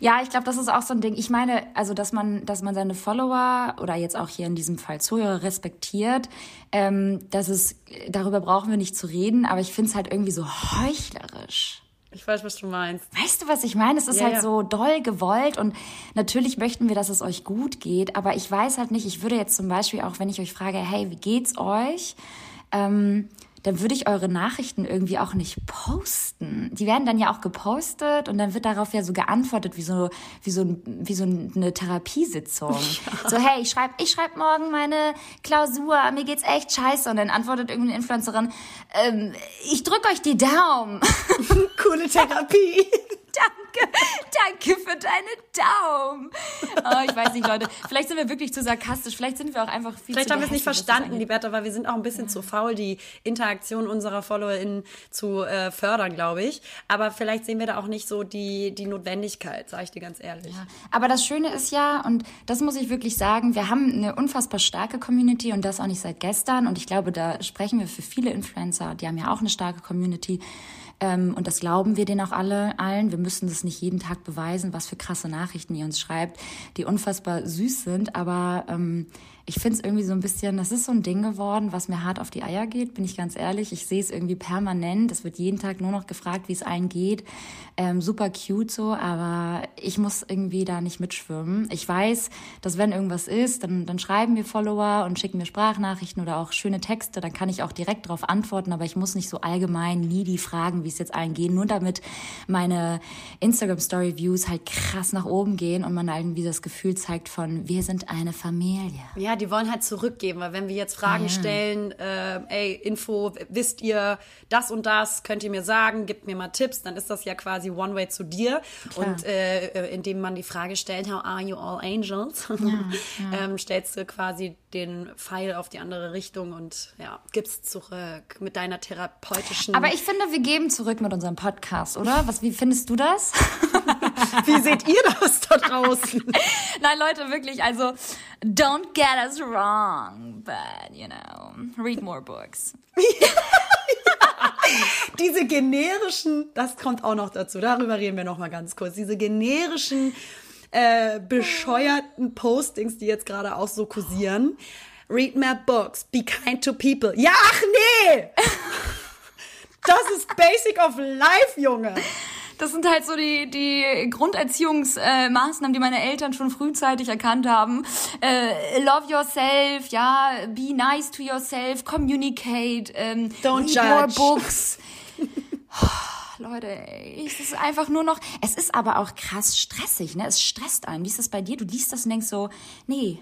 [0.00, 1.14] Ja, ich glaube, das ist auch so ein Ding.
[1.14, 4.78] Ich meine, also dass man, dass man seine Follower oder jetzt auch hier in diesem
[4.78, 6.28] Fall Zuhörer respektiert,
[6.72, 7.76] ähm, dass es,
[8.08, 11.81] darüber brauchen wir nicht zu reden, aber ich finde es halt irgendwie so heuchlerisch.
[12.14, 13.04] Ich weiß, was du meinst.
[13.18, 13.98] Weißt du, was ich meine?
[13.98, 14.42] Es ist ja, halt ja.
[14.42, 15.74] so doll gewollt und
[16.14, 19.36] natürlich möchten wir, dass es euch gut geht, aber ich weiß halt nicht, ich würde
[19.36, 22.14] jetzt zum Beispiel auch, wenn ich euch frage, hey, wie geht's euch?
[22.70, 23.28] Ähm,
[23.62, 26.70] dann würde ich eure Nachrichten irgendwie auch nicht posten.
[26.72, 30.10] Die werden dann ja auch gepostet und dann wird darauf ja so geantwortet wie so
[30.42, 32.76] wie so wie so eine Therapiesitzung.
[33.22, 33.30] Ja.
[33.30, 37.30] So hey, ich schreibe ich schreib morgen meine Klausur, mir geht's echt scheiße und dann
[37.30, 38.52] antwortet irgendeine Influencerin,
[38.94, 39.32] ähm,
[39.70, 41.00] ich drück euch die Daumen.
[41.82, 42.86] Coole Therapie.
[43.32, 43.90] Danke,
[44.32, 46.30] danke für deine Daumen.
[46.84, 47.66] Oh, ich weiß nicht, Leute.
[47.88, 49.16] Vielleicht sind wir wirklich zu sarkastisch.
[49.16, 51.64] Vielleicht sind wir auch einfach viel Vielleicht zu haben wir es nicht verstanden, Liberta, weil
[51.64, 52.28] wir sind auch ein bisschen ja.
[52.28, 56.60] zu faul, die Interaktion unserer FollowerInnen zu äh, fördern, glaube ich.
[56.88, 60.22] Aber vielleicht sehen wir da auch nicht so die, die Notwendigkeit, sage ich dir ganz
[60.22, 60.54] ehrlich.
[60.54, 60.66] Ja.
[60.90, 64.60] Aber das Schöne ist ja, und das muss ich wirklich sagen, wir haben eine unfassbar
[64.60, 66.66] starke Community und das auch nicht seit gestern.
[66.66, 69.80] Und ich glaube, da sprechen wir für viele Influencer, die haben ja auch eine starke
[69.80, 70.40] Community.
[71.02, 73.10] Ähm, und das glauben wir denen auch alle allen.
[73.10, 76.38] Wir müssen das nicht jeden Tag beweisen, was für krasse Nachrichten ihr uns schreibt,
[76.76, 78.14] die unfassbar süß sind.
[78.14, 79.06] Aber ähm,
[79.44, 82.04] ich finde es irgendwie so ein bisschen, das ist so ein Ding geworden, was mir
[82.04, 83.72] hart auf die Eier geht, bin ich ganz ehrlich.
[83.72, 85.10] Ich sehe es irgendwie permanent.
[85.10, 87.24] Es wird jeden Tag nur noch gefragt, wie es allen geht.
[87.76, 91.68] Ähm, super cute so, aber ich muss irgendwie da nicht mitschwimmen.
[91.72, 92.28] Ich weiß,
[92.60, 96.52] dass wenn irgendwas ist, dann, dann schreiben mir Follower und schicken mir Sprachnachrichten oder auch
[96.52, 97.20] schöne Texte.
[97.20, 100.38] Dann kann ich auch direkt darauf antworten, aber ich muss nicht so allgemein nie die
[100.38, 102.02] fragen, wie es jetzt allen geht, nur damit
[102.46, 103.00] meine
[103.40, 108.10] Instagram-Story-Views halt krass nach oben gehen und man irgendwie das Gefühl zeigt von, wir sind
[108.10, 109.00] eine Familie.
[109.16, 111.30] Ja, die wollen halt zurückgeben, weil wenn wir jetzt Fragen ja.
[111.30, 116.36] stellen, äh, ey, Info, wisst ihr das und das, könnt ihr mir sagen, gebt mir
[116.36, 118.62] mal Tipps, dann ist das ja quasi One Way zu dir.
[118.90, 119.06] Klar.
[119.06, 123.38] Und äh, äh, indem man die Frage stellt, how are you all angels, ja, ja.
[123.44, 128.56] ähm, stellst du quasi den Pfeil auf die andere Richtung und ja, gibst zurück mit
[128.56, 129.74] deiner therapeutischen.
[129.74, 132.26] Aber ich finde, wir geben zurück mit unserem Podcast, oder?
[132.26, 133.32] Was, wie findest du das?
[134.46, 136.24] wie seht ihr das da draußen?
[136.80, 137.92] Nein, Leute, wirklich, also
[138.42, 142.74] don't get us wrong, but you know, read more books.
[145.18, 149.16] diese generischen, das kommt auch noch dazu, darüber reden wir noch mal ganz kurz, diese
[149.16, 150.14] generischen
[150.70, 154.56] äh, bescheuerten Postings, die jetzt gerade auch so kursieren.
[155.08, 157.12] Read my books, be kind to people.
[157.16, 157.62] Ja, ach
[158.06, 158.24] nee!
[159.84, 161.92] Das ist Basic of Life, Junge.
[162.62, 167.84] Das sind halt so die, die Grunderziehungsmaßnahmen, äh, die meine Eltern schon frühzeitig erkannt haben.
[168.20, 173.88] Äh, love yourself, ja, be nice to yourself, communicate, ähm, Don't read judge.
[173.88, 174.78] more books.
[176.38, 180.28] Leute, ey, es ist einfach nur noch, es ist aber auch krass stressig, ne?
[180.28, 181.04] Es stresst einen.
[181.04, 181.56] Wie ist das bei dir?
[181.56, 182.48] Du liest das und denkst so,
[182.86, 183.18] nee,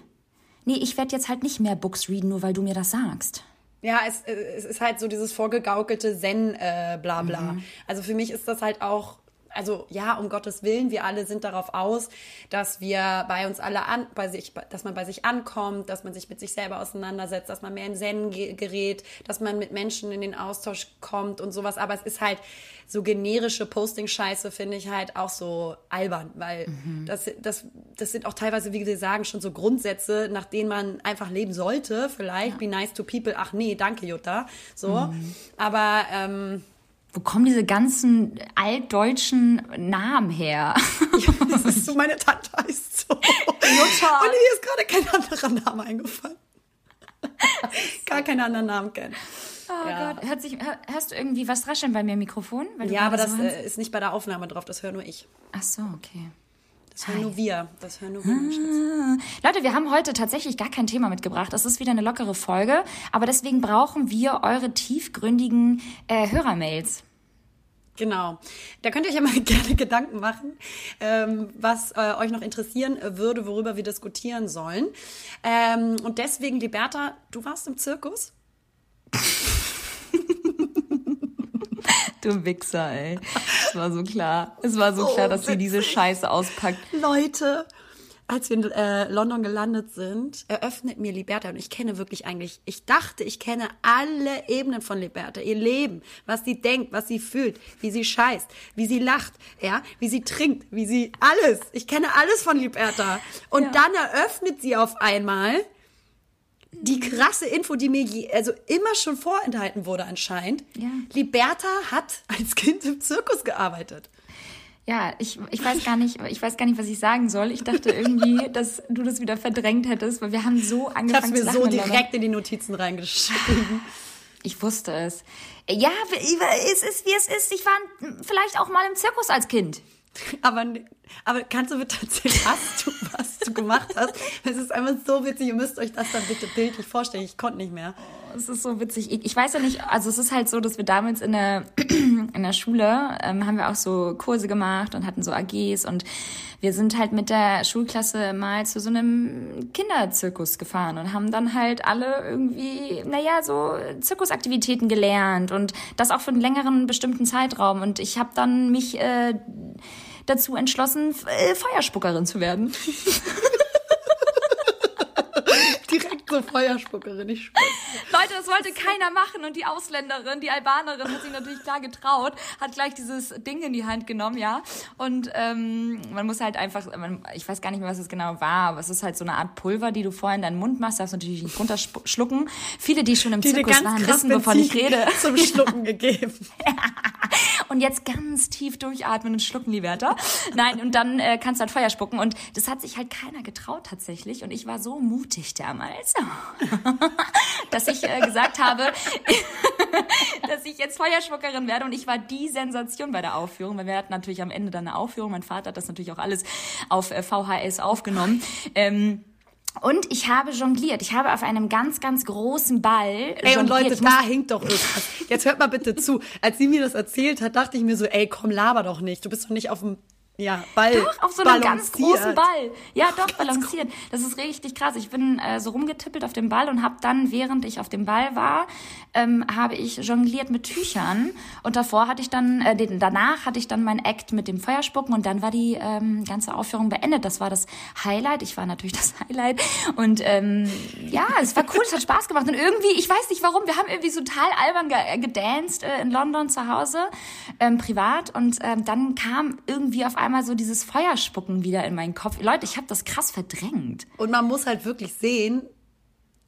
[0.65, 3.43] nee, ich werde jetzt halt nicht mehr Books readen, nur weil du mir das sagst.
[3.81, 7.41] Ja, es, es ist halt so dieses vorgegaukelte Zen-Blabla.
[7.53, 7.63] Mhm.
[7.87, 9.17] Also für mich ist das halt auch,
[9.53, 12.09] also ja, um Gottes Willen, wir alle sind darauf aus,
[12.49, 16.13] dass wir bei uns alle an, bei sich, dass man bei sich ankommt, dass man
[16.13, 19.71] sich mit sich selber auseinandersetzt, dass man mehr in Zen ge- gerät, dass man mit
[19.71, 21.77] Menschen in den Austausch kommt und sowas.
[21.77, 22.37] Aber es ist halt
[22.87, 26.67] so generische Posting-Scheiße, finde ich halt auch so albern, weil
[27.05, 27.63] das, das,
[27.95, 31.53] das sind auch teilweise, wie Sie sagen, schon so Grundsätze, nach denen man einfach leben
[31.53, 32.09] sollte.
[32.09, 33.33] Vielleicht be nice to people.
[33.37, 34.45] Ach nee, danke Jutta.
[34.75, 35.13] So,
[35.57, 36.63] aber ähm,
[37.13, 40.75] Wo kommen diese ganzen altdeutschen Namen her?
[41.49, 43.13] das ist so, meine Tante heißt so.
[43.15, 44.19] Jutta.
[44.21, 46.37] Und mir ist gerade kein anderer Name eingefallen.
[48.05, 49.15] Gar keine anderen Namen kennen.
[49.69, 50.13] Oh Ja.
[50.13, 52.67] Gott, hört sich, hör, hörst du irgendwie was rascheln bei mir im Mikrofon?
[52.85, 55.27] Ja, aber das Hans- äh, ist nicht bei der Aufnahme drauf, das hören nur ich.
[55.53, 56.29] Ach so, okay.
[57.01, 57.67] Das hören nur wir.
[57.79, 58.35] Das hören nur wir.
[58.35, 59.43] mein Schatz.
[59.43, 61.51] Leute, wir haben heute tatsächlich gar kein Thema mitgebracht.
[61.51, 67.01] Es ist wieder eine lockere Folge, aber deswegen brauchen wir eure tiefgründigen äh, Hörermails.
[67.97, 68.37] Genau.
[68.83, 70.53] Da könnt ihr euch ja mal gerne Gedanken machen,
[70.99, 74.85] ähm, was äh, euch noch interessieren würde, worüber wir diskutieren sollen.
[75.41, 78.31] Ähm, und deswegen, Liberta, du warst im Zirkus?
[82.21, 83.19] Du Wichser, ey.
[83.67, 84.57] Es war so klar.
[84.61, 86.77] Es war so klar, dass sie diese Scheiße auspackt.
[86.93, 87.65] Leute,
[88.27, 92.61] als wir in äh, London gelandet sind, eröffnet mir Liberta und ich kenne wirklich eigentlich,
[92.65, 97.19] ich dachte, ich kenne alle Ebenen von Liberta, ihr Leben, was sie denkt, was sie
[97.19, 101.59] fühlt, wie sie scheißt, wie sie lacht, ja, wie sie trinkt, wie sie alles.
[101.73, 103.19] Ich kenne alles von Liberta.
[103.49, 103.71] Und Ja.
[103.71, 105.55] dann eröffnet sie auf einmal
[106.71, 110.63] die krasse Info, die mir je, also immer schon vorenthalten wurde anscheinend.
[110.77, 110.89] Ja.
[111.13, 114.09] Liberta hat als Kind im Zirkus gearbeitet.
[114.87, 117.51] Ja, ich, ich weiß gar nicht, ich weiß gar nicht, was ich sagen soll.
[117.51, 121.33] Ich dachte irgendwie, dass du das wieder verdrängt hättest, weil wir haben so Ich angefangen
[121.33, 123.81] es zu mir so direkt in die Notizen reingeschrieben.
[124.43, 125.23] Ich wusste es.
[125.69, 127.53] Ja, es ist wie es ist.
[127.53, 127.73] Ich war
[128.23, 129.81] vielleicht auch mal im Zirkus als Kind.
[130.41, 130.65] Aber,
[131.25, 134.13] aber kannst du bitte erzählen, was du, was du gemacht hast?
[134.43, 135.47] Es ist einfach so witzig.
[135.47, 137.23] Ihr müsst euch das dann bitte bildlich vorstellen.
[137.23, 137.93] Ich konnte nicht mehr.
[138.35, 139.11] Es ist so witzig.
[139.11, 141.63] Ich, ich weiß ja nicht, also es ist halt so, dass wir damals in der,
[141.77, 146.03] in der Schule, ähm, haben wir auch so Kurse gemacht und hatten so AGs und
[146.61, 151.55] wir sind halt mit der Schulklasse mal zu so einem Kinderzirkus gefahren und haben dann
[151.55, 157.81] halt alle irgendwie, naja, so Zirkusaktivitäten gelernt und das auch für einen längeren bestimmten Zeitraum.
[157.81, 159.33] Und ich habe dann mich äh,
[160.27, 162.71] dazu entschlossen, äh, Feuerspuckerin zu werden.
[166.31, 167.63] So Feuerspuckerin, ich schwör's.
[168.11, 172.31] Leute, das wollte keiner machen und die Ausländerin, die Albanerin hat sich natürlich klar getraut,
[172.61, 174.63] hat gleich dieses Ding in die Hand genommen, ja.
[174.97, 178.39] Und ähm, man muss halt einfach, man, ich weiß gar nicht mehr, was es genau
[178.39, 180.79] war, aber es ist halt so eine Art Pulver, die du vorher in deinen Mund
[180.79, 182.49] machst, darfst natürlich nicht runterschlucken.
[182.79, 185.05] Viele, die schon im Die Zirkus waren, wissen, wovon ich rede.
[185.19, 186.33] zum Schlucken gegeben.
[187.71, 190.17] Und jetzt ganz tief durchatmen und schlucken, Liberta.
[190.55, 192.19] Nein, und dann äh, kannst du halt Feuer spucken.
[192.19, 194.43] Und das hat sich halt keiner getraut tatsächlich.
[194.43, 196.13] Und ich war so mutig damals,
[197.71, 198.83] dass ich äh, gesagt habe,
[200.49, 201.85] dass ich jetzt Feuerspuckerin werde.
[201.85, 204.85] Und ich war die Sensation bei der Aufführung, weil wir hatten natürlich am Ende dann
[204.85, 205.31] eine Aufführung.
[205.31, 206.43] Mein Vater hat das natürlich auch alles
[206.89, 208.43] auf äh, VHS aufgenommen.
[208.75, 209.23] Ähm,
[209.79, 211.01] und ich habe jongliert.
[211.01, 213.69] Ich habe auf einem ganz, ganz großen Ball Ey, und.
[213.69, 215.03] Leute, da hinkt doch irgendwas.
[215.29, 216.19] Jetzt hört mal bitte zu.
[216.41, 219.23] Als sie mir das erzählt hat, dachte ich mir so, ey, komm, laber doch nicht.
[219.23, 219.97] Du bist doch nicht auf dem
[220.37, 220.93] ja, Ball.
[220.93, 222.71] Doch, auf so einem ganz großen Ball.
[222.95, 223.91] Ja, doch, balanciert.
[224.11, 224.95] Das ist richtig krass.
[224.95, 228.05] Ich bin äh, so rumgetippelt auf dem Ball und habe dann, während ich auf dem
[228.05, 228.65] Ball war,
[229.13, 231.31] ähm, habe ich jongliert mit Tüchern.
[231.61, 234.59] Und davor hatte ich dann, äh, den, danach hatte ich dann mein Act mit dem
[234.59, 237.23] Feuerspucken und dann war die ähm, ganze Aufführung beendet.
[237.23, 237.67] Das war das
[238.03, 238.41] Highlight.
[238.41, 239.61] Ich war natürlich das Highlight.
[239.95, 240.67] Und ähm,
[241.07, 242.47] ja, es war cool, es hat Spaß gemacht.
[242.47, 246.01] Und irgendwie, ich weiß nicht warum, wir haben irgendwie so total albern ge gedanced äh,
[246.01, 246.99] in London zu Hause,
[247.59, 248.33] ähm, privat.
[248.33, 252.41] Und ähm, dann kam irgendwie auf einmal so dieses Feuerspucken wieder in meinen Kopf.
[252.41, 254.07] Leute, ich habe das krass verdrängt.
[254.17, 255.63] Und man muss halt wirklich sehen,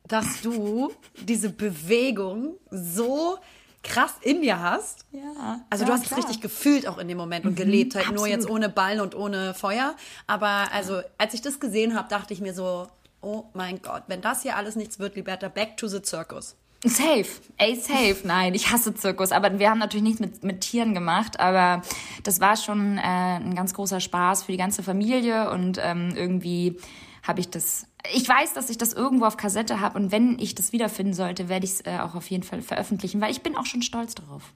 [0.08, 0.92] dass du
[1.28, 3.38] diese Bewegung so
[3.84, 5.06] krass in dir hast.
[5.12, 5.62] Ja.
[5.70, 6.20] Also ja, du hast klar.
[6.20, 8.32] es richtig gefühlt auch in dem Moment und gelebt, halt nur absolut.
[8.32, 9.96] jetzt ohne Ball und ohne Feuer.
[10.26, 12.88] Aber also, als ich das gesehen habe, dachte ich mir so,
[13.22, 16.56] oh mein Gott, wenn das hier alles nichts wird, Liberta, back to the circus.
[16.86, 17.26] Safe,
[17.58, 18.18] ey, safe.
[18.26, 21.82] Nein, ich hasse Zirkus, aber wir haben natürlich nichts mit, mit Tieren gemacht, aber
[22.24, 26.78] das war schon äh, ein ganz großer Spaß für die ganze Familie und ähm, irgendwie
[27.26, 27.88] habe ich das.
[28.14, 31.48] Ich weiß, dass ich das irgendwo auf Kassette habe und wenn ich das wiederfinden sollte,
[31.48, 34.14] werde ich es äh, auch auf jeden Fall veröffentlichen, weil ich bin auch schon stolz
[34.16, 34.54] darauf.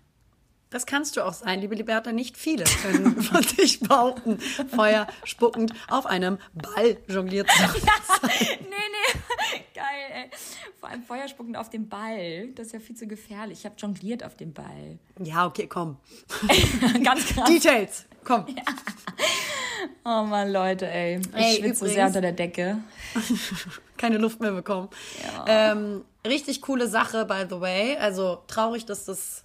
[0.69, 2.11] Das kannst du auch sein, liebe Liberta.
[2.11, 4.37] Nicht viele können von dich behaupten,
[4.75, 7.81] Feuer spuckend auf einem Ball jongliert zu haben.
[8.21, 9.19] nee, nee,
[9.73, 10.29] geil, ey.
[10.79, 13.59] Vor allem Feuerspuckend auf dem Ball, das ist ja viel zu gefährlich.
[13.59, 14.99] Ich habe jongliert auf dem Ball.
[15.23, 15.97] Ja, okay, komm.
[17.03, 17.49] Ganz krass.
[17.49, 18.45] Details, komm.
[20.05, 21.19] Oh Mann, Leute, ey.
[21.19, 22.77] Ich Ey, schwitze so übrigens- sehr unter der Decke.
[23.97, 24.89] Keine Luft mehr bekommen.
[25.47, 27.97] Ähm, richtig coole Sache, by the way.
[27.97, 29.43] Also traurig, dass das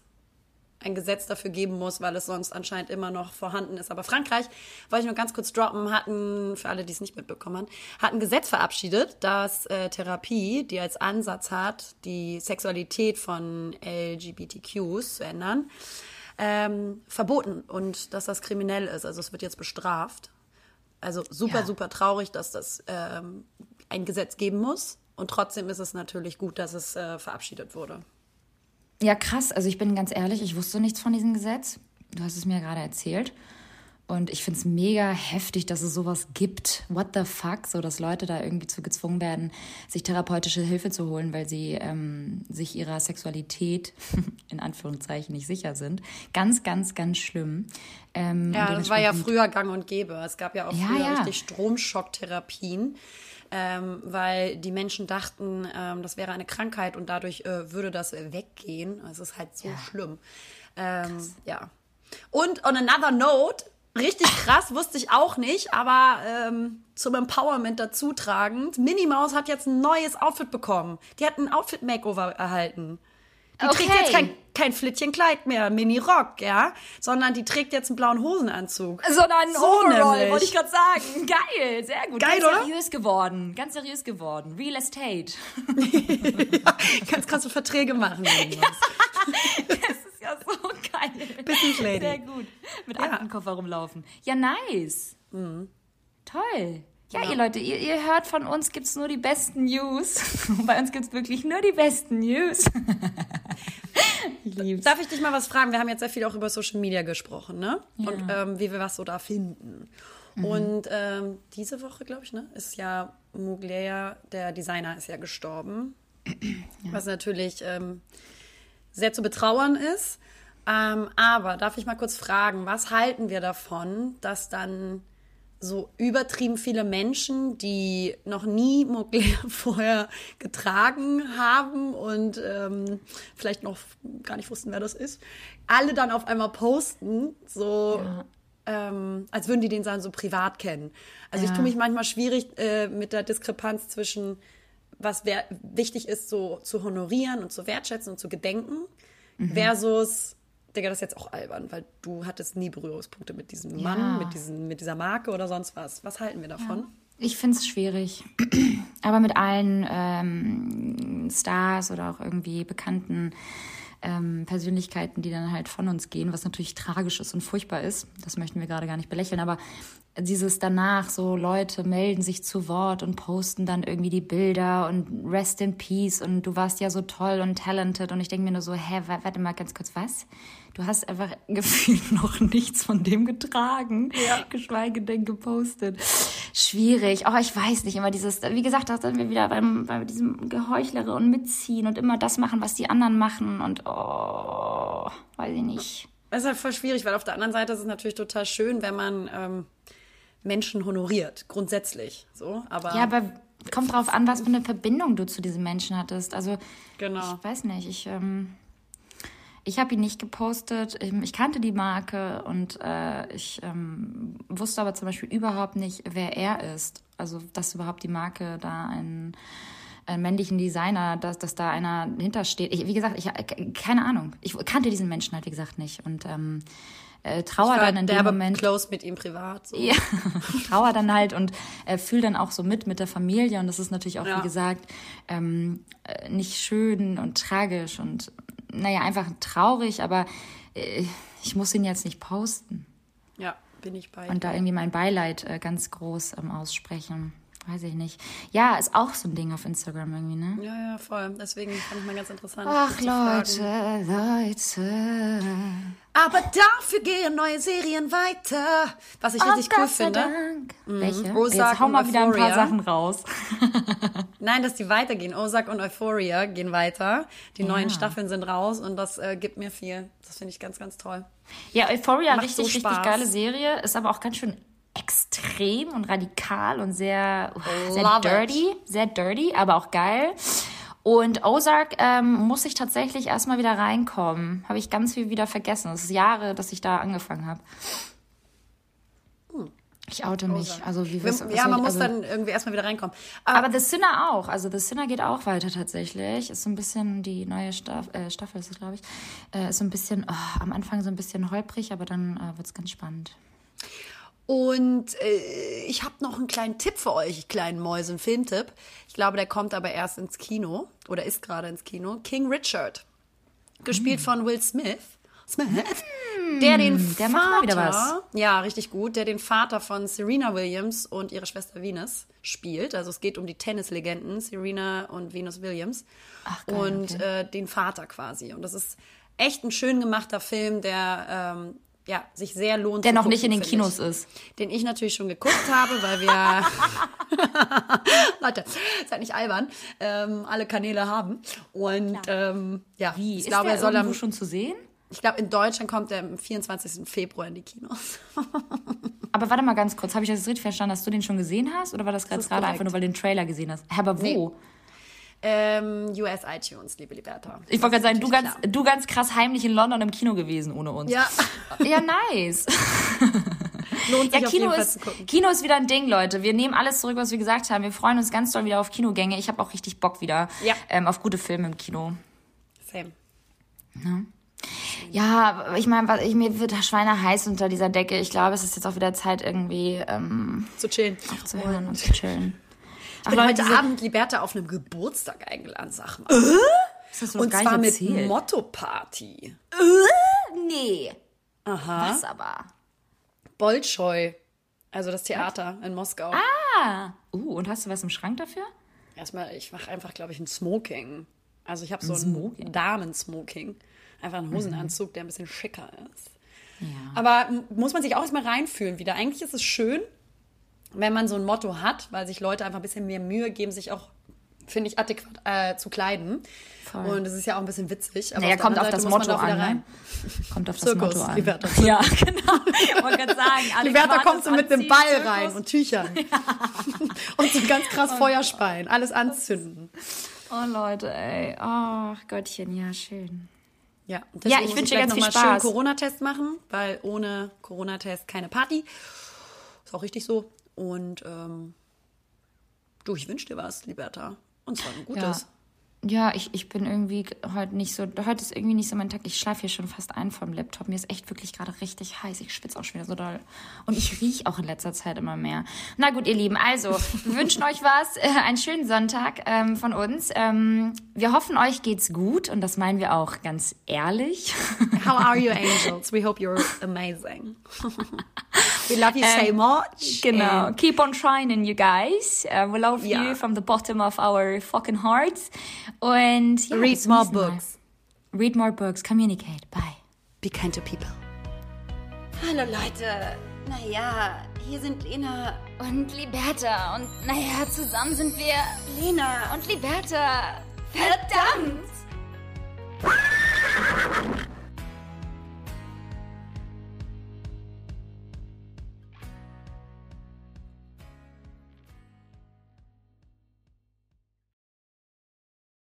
[0.85, 3.91] ein Gesetz dafür geben muss, weil es sonst anscheinend immer noch vorhanden ist.
[3.91, 4.47] Aber Frankreich,
[4.91, 7.67] wollte ich nur ganz kurz droppen, hatten, für alle, die es nicht mitbekommen haben,
[7.99, 15.17] hat ein Gesetz verabschiedet, dass äh, Therapie, die als Ansatz hat, die Sexualität von LGBTQs
[15.17, 15.71] zu ändern,
[16.39, 19.05] ähm, verboten und dass das kriminell ist.
[19.05, 20.31] Also es wird jetzt bestraft.
[21.01, 21.67] Also super, Ja.
[21.67, 23.45] super traurig, dass das ähm,
[23.89, 24.99] ein Gesetz geben muss.
[25.17, 28.03] Und trotzdem ist es natürlich gut, dass es äh, verabschiedet wurde.
[29.03, 29.53] Ja, krass.
[29.53, 31.79] Also ich bin ganz ehrlich, ich wusste nichts von diesem Gesetz.
[32.15, 33.33] Du hast es mir gerade erzählt.
[34.09, 36.85] Und ich finde es mega heftig, dass es sowas gibt.
[36.91, 37.67] What the fuck?
[37.67, 39.53] So, dass Leute da irgendwie zu gezwungen werden,
[39.89, 43.95] sich therapeutische Hilfe zu holen, weil sie ähm, sich ihrer Sexualität
[44.51, 46.03] in Anführungszeichen nicht sicher sind.
[46.35, 47.67] Ganz, ganz, ganz schlimm.
[48.13, 50.15] Ähm, Ja, das war ja früher gang und gäbe.
[50.27, 51.15] Es gab ja auch Ja, früher ja.
[51.23, 52.97] richtig Stromschocktherapien,
[53.53, 58.13] ähm, weil die Menschen dachten, ähm, das wäre eine Krankheit und dadurch äh, würde das
[58.13, 59.05] weggehen.
[59.11, 60.19] Es ist halt so schlimm.
[60.77, 61.71] Ähm, ja.
[62.31, 68.13] Und on another note, richtig krass, wusste ich auch nicht, aber ähm, zum Empowerment dazu
[68.13, 70.99] tragend, Minnie Maus hat jetzt ein neues Outfit bekommen.
[71.19, 72.99] Die hat ein Outfit-Makeover erhalten.
[73.61, 73.99] Die trägt Okay.
[74.01, 79.03] jetzt kein, kein Flittchenkleid mehr, Mini-Rock, ja, sondern die trägt jetzt einen blauen Hosenanzug.
[79.07, 80.31] Sondern So Overall, nämlich.
[80.33, 81.27] wollte ich gerade sagen.
[81.27, 82.21] Geil, sehr gut.
[82.21, 82.65] Geil, ganz oder?
[82.65, 83.55] seriös geworden.
[83.55, 84.55] Ganz seriös geworden.
[84.59, 85.33] Real Estate.
[87.11, 88.25] Ganz krasse Verträge machen.
[89.69, 91.45] Das ist ja so geil.
[91.45, 92.01] Business Lady.
[92.01, 92.47] Sehr gut.
[92.87, 93.07] Mit Ja.
[93.07, 93.13] Mhm.
[93.13, 94.05] Aktenkoffer rumlaufen.
[94.25, 95.15] Ja, nice.
[95.31, 96.83] Toll.
[97.13, 100.47] Ja, ihr Leute, ihr, ihr hört von uns gibt's nur die besten News.
[100.67, 102.65] Bei uns gibt's wirklich nur die besten News.
[104.45, 104.85] lieb's.
[104.85, 105.73] Darf ich dich mal was fragen?
[105.73, 107.83] Wir haben jetzt sehr viel auch über Social Media gesprochen, ne?
[107.99, 109.91] Und ähm, wie wir was so da finden.
[110.37, 115.95] Und ähm, diese Woche, glaube ich, ne, ist ja Mugler, der Designer, ist ja gestorben.
[116.91, 118.01] Was natürlich ähm,
[118.91, 120.19] sehr zu betrauern ist.
[120.67, 125.03] Ähm, aber darf ich mal kurz fragen, was halten wir davon, dass dann
[125.63, 130.09] so übertrieben viele Menschen, die noch nie Mugler vorher
[130.39, 133.01] getragen haben und ähm,
[133.37, 133.79] vielleicht noch
[134.25, 135.21] gar nicht wussten, wer das ist,
[135.69, 138.03] alle dann auf einmal posten, so
[138.67, 140.91] ähm, als würden die den dann so privat kennen.
[141.31, 141.57] Also ich Ja.
[141.57, 144.39] tue mich manchmal schwierig äh, mit der Diskrepanz zwischen
[144.99, 145.25] was
[145.63, 148.85] wichtig ist, so zu honorieren und zu wertschätzen und zu gedenken,
[149.53, 150.37] versus,
[150.77, 153.95] Digga, das ist jetzt auch albern, weil du hattest nie Berührungspunkte mit diesem Ja.
[153.95, 156.03] Mann, mit, diesen, mit dieser Marke oder sonst was.
[156.05, 156.87] Was halten wir davon?
[157.19, 158.25] Ich find's schwierig.
[159.03, 163.33] Aber mit allen ähm, Stars oder auch irgendwie bekannten
[164.01, 168.09] ähm, Persönlichkeiten, die dann halt von uns gehen, was natürlich tragisch ist und furchtbar ist,
[168.25, 169.59] das möchten wir gerade gar nicht belächeln, aber
[170.19, 175.25] dieses danach, so Leute melden sich zu Wort und posten dann irgendwie die Bilder und
[175.31, 178.51] Rest in Peace und du warst ja so toll und talented und ich denke mir
[178.51, 180.27] nur so, hä, wa- warte mal ganz kurz, was?
[180.75, 184.11] Du hast einfach gefühlt noch nichts von dem getragen,
[184.51, 185.99] geschweige denn gepostet.
[186.53, 187.25] Schwierig.
[187.27, 190.49] Oh, ich weiß nicht immer dieses, wie gesagt, da sind wir wieder beim, bei diesem
[190.51, 195.63] Geheuchlere und Mitziehen und immer das machen, was die anderen machen und oh, weiß ich
[195.63, 196.09] nicht.
[196.31, 198.81] Das ist halt voll schwierig, weil auf der anderen Seite ist es natürlich total schön,
[198.83, 199.67] wenn man ähm,
[200.43, 202.27] Menschen honoriert, grundsätzlich.
[202.35, 203.23] So, aber, Ja, aber
[203.71, 206.35] kommt drauf an, was für eine Verbindung du zu diesem Menschen hattest.
[206.35, 206.59] Also,
[206.99, 207.35] Genau.
[207.35, 208.55] ich weiß nicht, ich, ähm,
[209.65, 210.97] ich habe ihn nicht gepostet.
[211.01, 216.03] Ähm, Ich kannte die Marke und äh, ich ähm, wusste aber zum Beispiel überhaupt nicht,
[216.11, 217.03] wer er ist.
[217.19, 219.37] Also, dass überhaupt die Marke da einen,
[220.07, 222.75] einen männlichen Designer, dass, dass da einer hintersteht.
[222.75, 224.33] Ich, wie gesagt, ich äh, keine Ahnung.
[224.41, 226.05] Ich kannte diesen Menschen halt, wie gesagt, nicht.
[226.05, 226.65] Und ähm,
[227.25, 228.59] äh, trauer dann in dem Moment.
[228.59, 229.67] close mit ihm privat.
[229.69, 229.77] So.
[229.77, 229.95] Ja,
[230.69, 231.53] trauer dann halt und
[231.87, 234.39] äh, fühl dann auch so mit mit der Familie und das ist natürlich auch, Ja.
[234.39, 234.91] wie gesagt,
[235.29, 238.33] ähm, äh, nicht schön und tragisch und
[238.73, 240.27] naja, einfach traurig, aber
[240.75, 241.05] äh,
[241.45, 242.87] ich muss ihn jetzt nicht posten.
[243.39, 244.29] Ja, bin ich bei.
[244.29, 247.33] Und da irgendwie mein Beileid äh, ganz groß ähm, aussprechen.
[247.67, 248.21] Weiß ich nicht.
[248.51, 250.59] Ja, ist auch so ein Ding auf Instagram irgendwie, ne?
[250.63, 251.33] Ja, ja, voll.
[251.41, 252.69] Deswegen fand ich mal ganz interessant.
[252.69, 253.01] Ach.
[253.01, 255.41] Leute, Leute.
[256.13, 258.93] Aber dafür gehen neue Serien weiter.
[259.21, 260.21] Was ich richtig Oh, cool Gott sei finde.
[260.21, 260.75] Dank.
[260.87, 261.35] Welche?
[261.35, 262.55] Ozark Jetzt hau mal wieder ein paar.
[262.55, 263.23] Sachen raus.
[264.41, 265.33] Nein, dass die weitergehen.
[265.33, 267.27] Ozark und Euphoria gehen weiter.
[267.59, 270.11] Die neuen Staffeln sind raus und das äh, gibt mir viel.
[270.27, 271.25] Das finde ich ganz, ganz toll.
[271.73, 273.81] Ja, Euphoria, Macht richtig, so richtig geile Serie.
[273.83, 274.57] Ist aber auch ganz schön
[274.95, 277.53] extrem und radikal und sehr,
[277.91, 278.67] sehr dirty.
[278.85, 280.33] Sehr dirty, aber auch geil.
[281.03, 284.65] Und Ozark ähm, muss ich tatsächlich erstmal wieder reinkommen.
[284.69, 285.91] Habe ich ganz viel wieder vergessen.
[285.91, 287.61] Das ist Jahre, dass ich da angefangen habe.
[290.09, 290.83] Ich oute mich.
[290.85, 293.15] Also wie was, was ja, man ich- muss also, dann irgendwie erstmal wieder reinkommen.
[293.45, 294.49] Aber, Aber The Sinner auch.
[294.49, 296.51] Also The Sinner geht auch weiter tatsächlich.
[296.51, 299.03] Ist so ein bisschen die neue Staff äh, Staffel, ist es, glaube ich.
[299.53, 302.57] Äh, ist so ein bisschen, oh, am Anfang so ein bisschen holprig, aber dann äh,
[302.59, 303.35] wird's ganz spannend.
[304.53, 308.67] Und äh, ich habe noch einen kleinen Tipp für euch, kleinen Mäusen, Filmtipp.
[309.09, 312.21] Ich glaube, der kommt aber erst ins Kino oder ist gerade ins Kino.
[312.23, 313.07] King Richard,
[313.83, 314.25] gespielt Hm.
[314.25, 314.99] von Will Smith.
[315.49, 315.69] Smith,
[316.61, 318.15] der den der Vater, macht mal wieder was.
[318.35, 322.95] ja, richtig gut, der den Vater von Serena Williams und ihre Schwester Venus spielt.
[322.95, 326.05] Also es geht um die Tennislegenden Serena und Venus Williams
[326.45, 328.53] Ach, geil, und äh, den Vater quasi.
[328.53, 328.99] Und das ist
[329.39, 331.27] echt ein schön gemachter Film, der
[331.57, 331.77] ähm,
[332.07, 333.05] ja, sich sehr lohnt.
[333.05, 334.29] Der noch nicht in den Kinos ich ist.
[334.59, 336.67] den ich natürlich schon geguckt habe, weil wir,
[338.41, 338.65] Leute,
[339.09, 339.69] seid nicht albern,
[340.01, 341.41] ähm, alle Kanäle haben.
[341.73, 343.35] Und ähm, ja, Wie?
[343.35, 344.75] ich ist glaube, er soll irgendwo am, schon zu sehen?
[345.13, 347.09] ich glaube, in Deutschland kommt er am 24.
[347.09, 348.19] Februar in die Kinos.
[349.33, 351.71] Aber warte mal ganz kurz, habe ich das richtig verstanden, dass du den schon gesehen
[351.75, 351.95] hast?
[351.95, 353.85] Oder war das gerade ist gerade einfach nur, weil du den Trailer gesehen hast?
[353.97, 354.55] Aber wo?
[355.45, 357.59] Ähm, US iTunes, liebe Liberta.
[357.69, 358.57] Ich wollte gerade sagen, du ganz, klar.
[358.69, 361.11] du ganz krass heimlich in London im Kino gewesen ohne uns.
[361.11, 361.29] Ja,
[361.85, 362.65] Ja, nice.
[364.11, 365.01] lohnt sich Ja, Kino ist.
[365.27, 366.43] Kino ist wieder ein Ding, Leute.
[366.45, 367.83] Wir nehmen alles zurück, was wir gesagt haben.
[367.83, 369.37] Wir freuen uns ganz doll wieder auf Kinogänge.
[369.39, 370.75] Ich habe auch richtig Bock wieder Ja.
[370.89, 372.13] ähm, auf gute Filme im Kino.
[372.93, 373.11] Same.
[375.11, 378.17] Ja, ich meine, ich, mir wird Schweine heiß unter dieser Decke.
[378.19, 381.17] Ich glaube, es ist jetzt auch wieder Zeit, irgendwie ähm, Zu chillen.
[381.45, 382.55] zu hören und zu chillen.
[383.25, 386.27] Ich bin heute diese- Abend Liberta auf einem Geburtstag eingeladen, sag mal.
[386.29, 388.01] das hast du noch Und zwar mit.
[388.27, 389.57] Motto-Party.
[390.67, 391.13] Nee.
[391.65, 392.11] Aha.
[392.11, 392.65] Was aber?
[393.59, 394.35] Bolschoi.
[394.91, 396.33] Also das Theater in Moskau.
[396.33, 397.13] Ah.
[397.33, 398.65] Uh, und hast du was im Schrank dafür?
[399.17, 401.27] Erstmal, ich mache einfach, glaube ich, ein Smoking.
[401.65, 402.69] Also ich habe so ein Smoking?
[402.69, 402.73] Mhm.
[402.73, 403.77] Damensmoking.
[404.21, 406.31] Einfach einen Hosenanzug, der ein bisschen schicker ist.
[406.81, 406.87] Ja.
[407.15, 409.15] Aber muss man sich auch erstmal reinfühlen wieder.
[409.15, 410.01] Eigentlich ist es schön,
[410.95, 413.73] wenn man so ein Motto hat, weil sich Leute einfach ein bisschen mehr Mühe geben,
[413.73, 414.09] sich auch,
[414.67, 416.43] finde ich, adäquat äh, zu kleiden.
[416.85, 417.19] Voll.
[417.19, 418.37] Und es ist ja auch ein bisschen witzig.
[418.37, 419.83] Aber Naja, auf kommt auf anderen das Motto an?
[420.53, 421.37] Kommt auf das Zirkus, Motto an.
[421.37, 422.55] Liberta, Ja, genau.
[422.67, 425.27] Ich wollte gerade sagen, Liberta kommt so mit einem Ball Zirkus.
[425.27, 426.09] rein und Tüchern.
[427.37, 428.89] und so ganz krass Feuerspeien.
[428.89, 429.91] Alles anzünden.
[430.51, 431.57] Oh, Leute, ey.
[431.59, 433.49] Ach, Gottchen, ja, schön.
[434.07, 435.63] Ja, und Ja, ich wünsche dir ganz viel mal schön Spaß.
[435.63, 438.85] Corona-Test machen, weil ohne Corona-Test keine Party.
[439.87, 440.51] Ist auch richtig so.
[440.75, 441.75] Und ähm,
[443.05, 444.37] du, ich wünsche dir was, Liberta.
[444.65, 445.05] Und zwar ein Ja.
[445.05, 445.47] gutes.
[446.05, 449.21] Ja, ich, ich bin irgendwie heute nicht so, heute ist irgendwie nicht so mein Tag.
[449.23, 450.89] Ich schlafe hier schon fast ein vom Laptop.
[450.89, 452.41] Mir ist echt wirklich gerade richtig heiß.
[452.41, 453.39] Ich schwitze auch schon wieder so doll.
[453.87, 455.65] Und ich rieche auch in letzter Zeit immer mehr.
[455.99, 458.17] Na gut, ihr Lieben, also, wir wünschen euch was.
[458.23, 460.31] Äh, einen schönen Sonntag ähm, von uns.
[460.35, 462.49] Ähm, wir hoffen, euch geht's gut.
[462.49, 464.55] Und das meinen wir auch ganz ehrlich.
[465.07, 465.51] How are you,
[465.87, 466.13] angels?
[466.13, 467.55] We hope you're amazing.
[468.89, 470.23] We love you and so much.
[470.23, 470.67] Genau.
[470.67, 472.47] And Keep on shining, you guys.
[472.51, 473.23] Uh, we love yeah.
[473.23, 475.51] you from the bottom of our fucking hearts.
[476.01, 477.79] Und ja, read more books.
[478.33, 478.41] Mal.
[478.41, 479.03] Read more books.
[479.03, 479.71] Communicate.
[479.71, 479.97] Bye.
[480.41, 481.11] Be kind to people.
[482.43, 483.37] Hallo Leute.
[483.69, 486.97] Naja, hier sind Lena und Liberta.
[486.97, 488.55] Und naja, zusammen sind wir
[488.99, 490.61] Lena und Liberta.
[490.93, 491.89] Verdammt!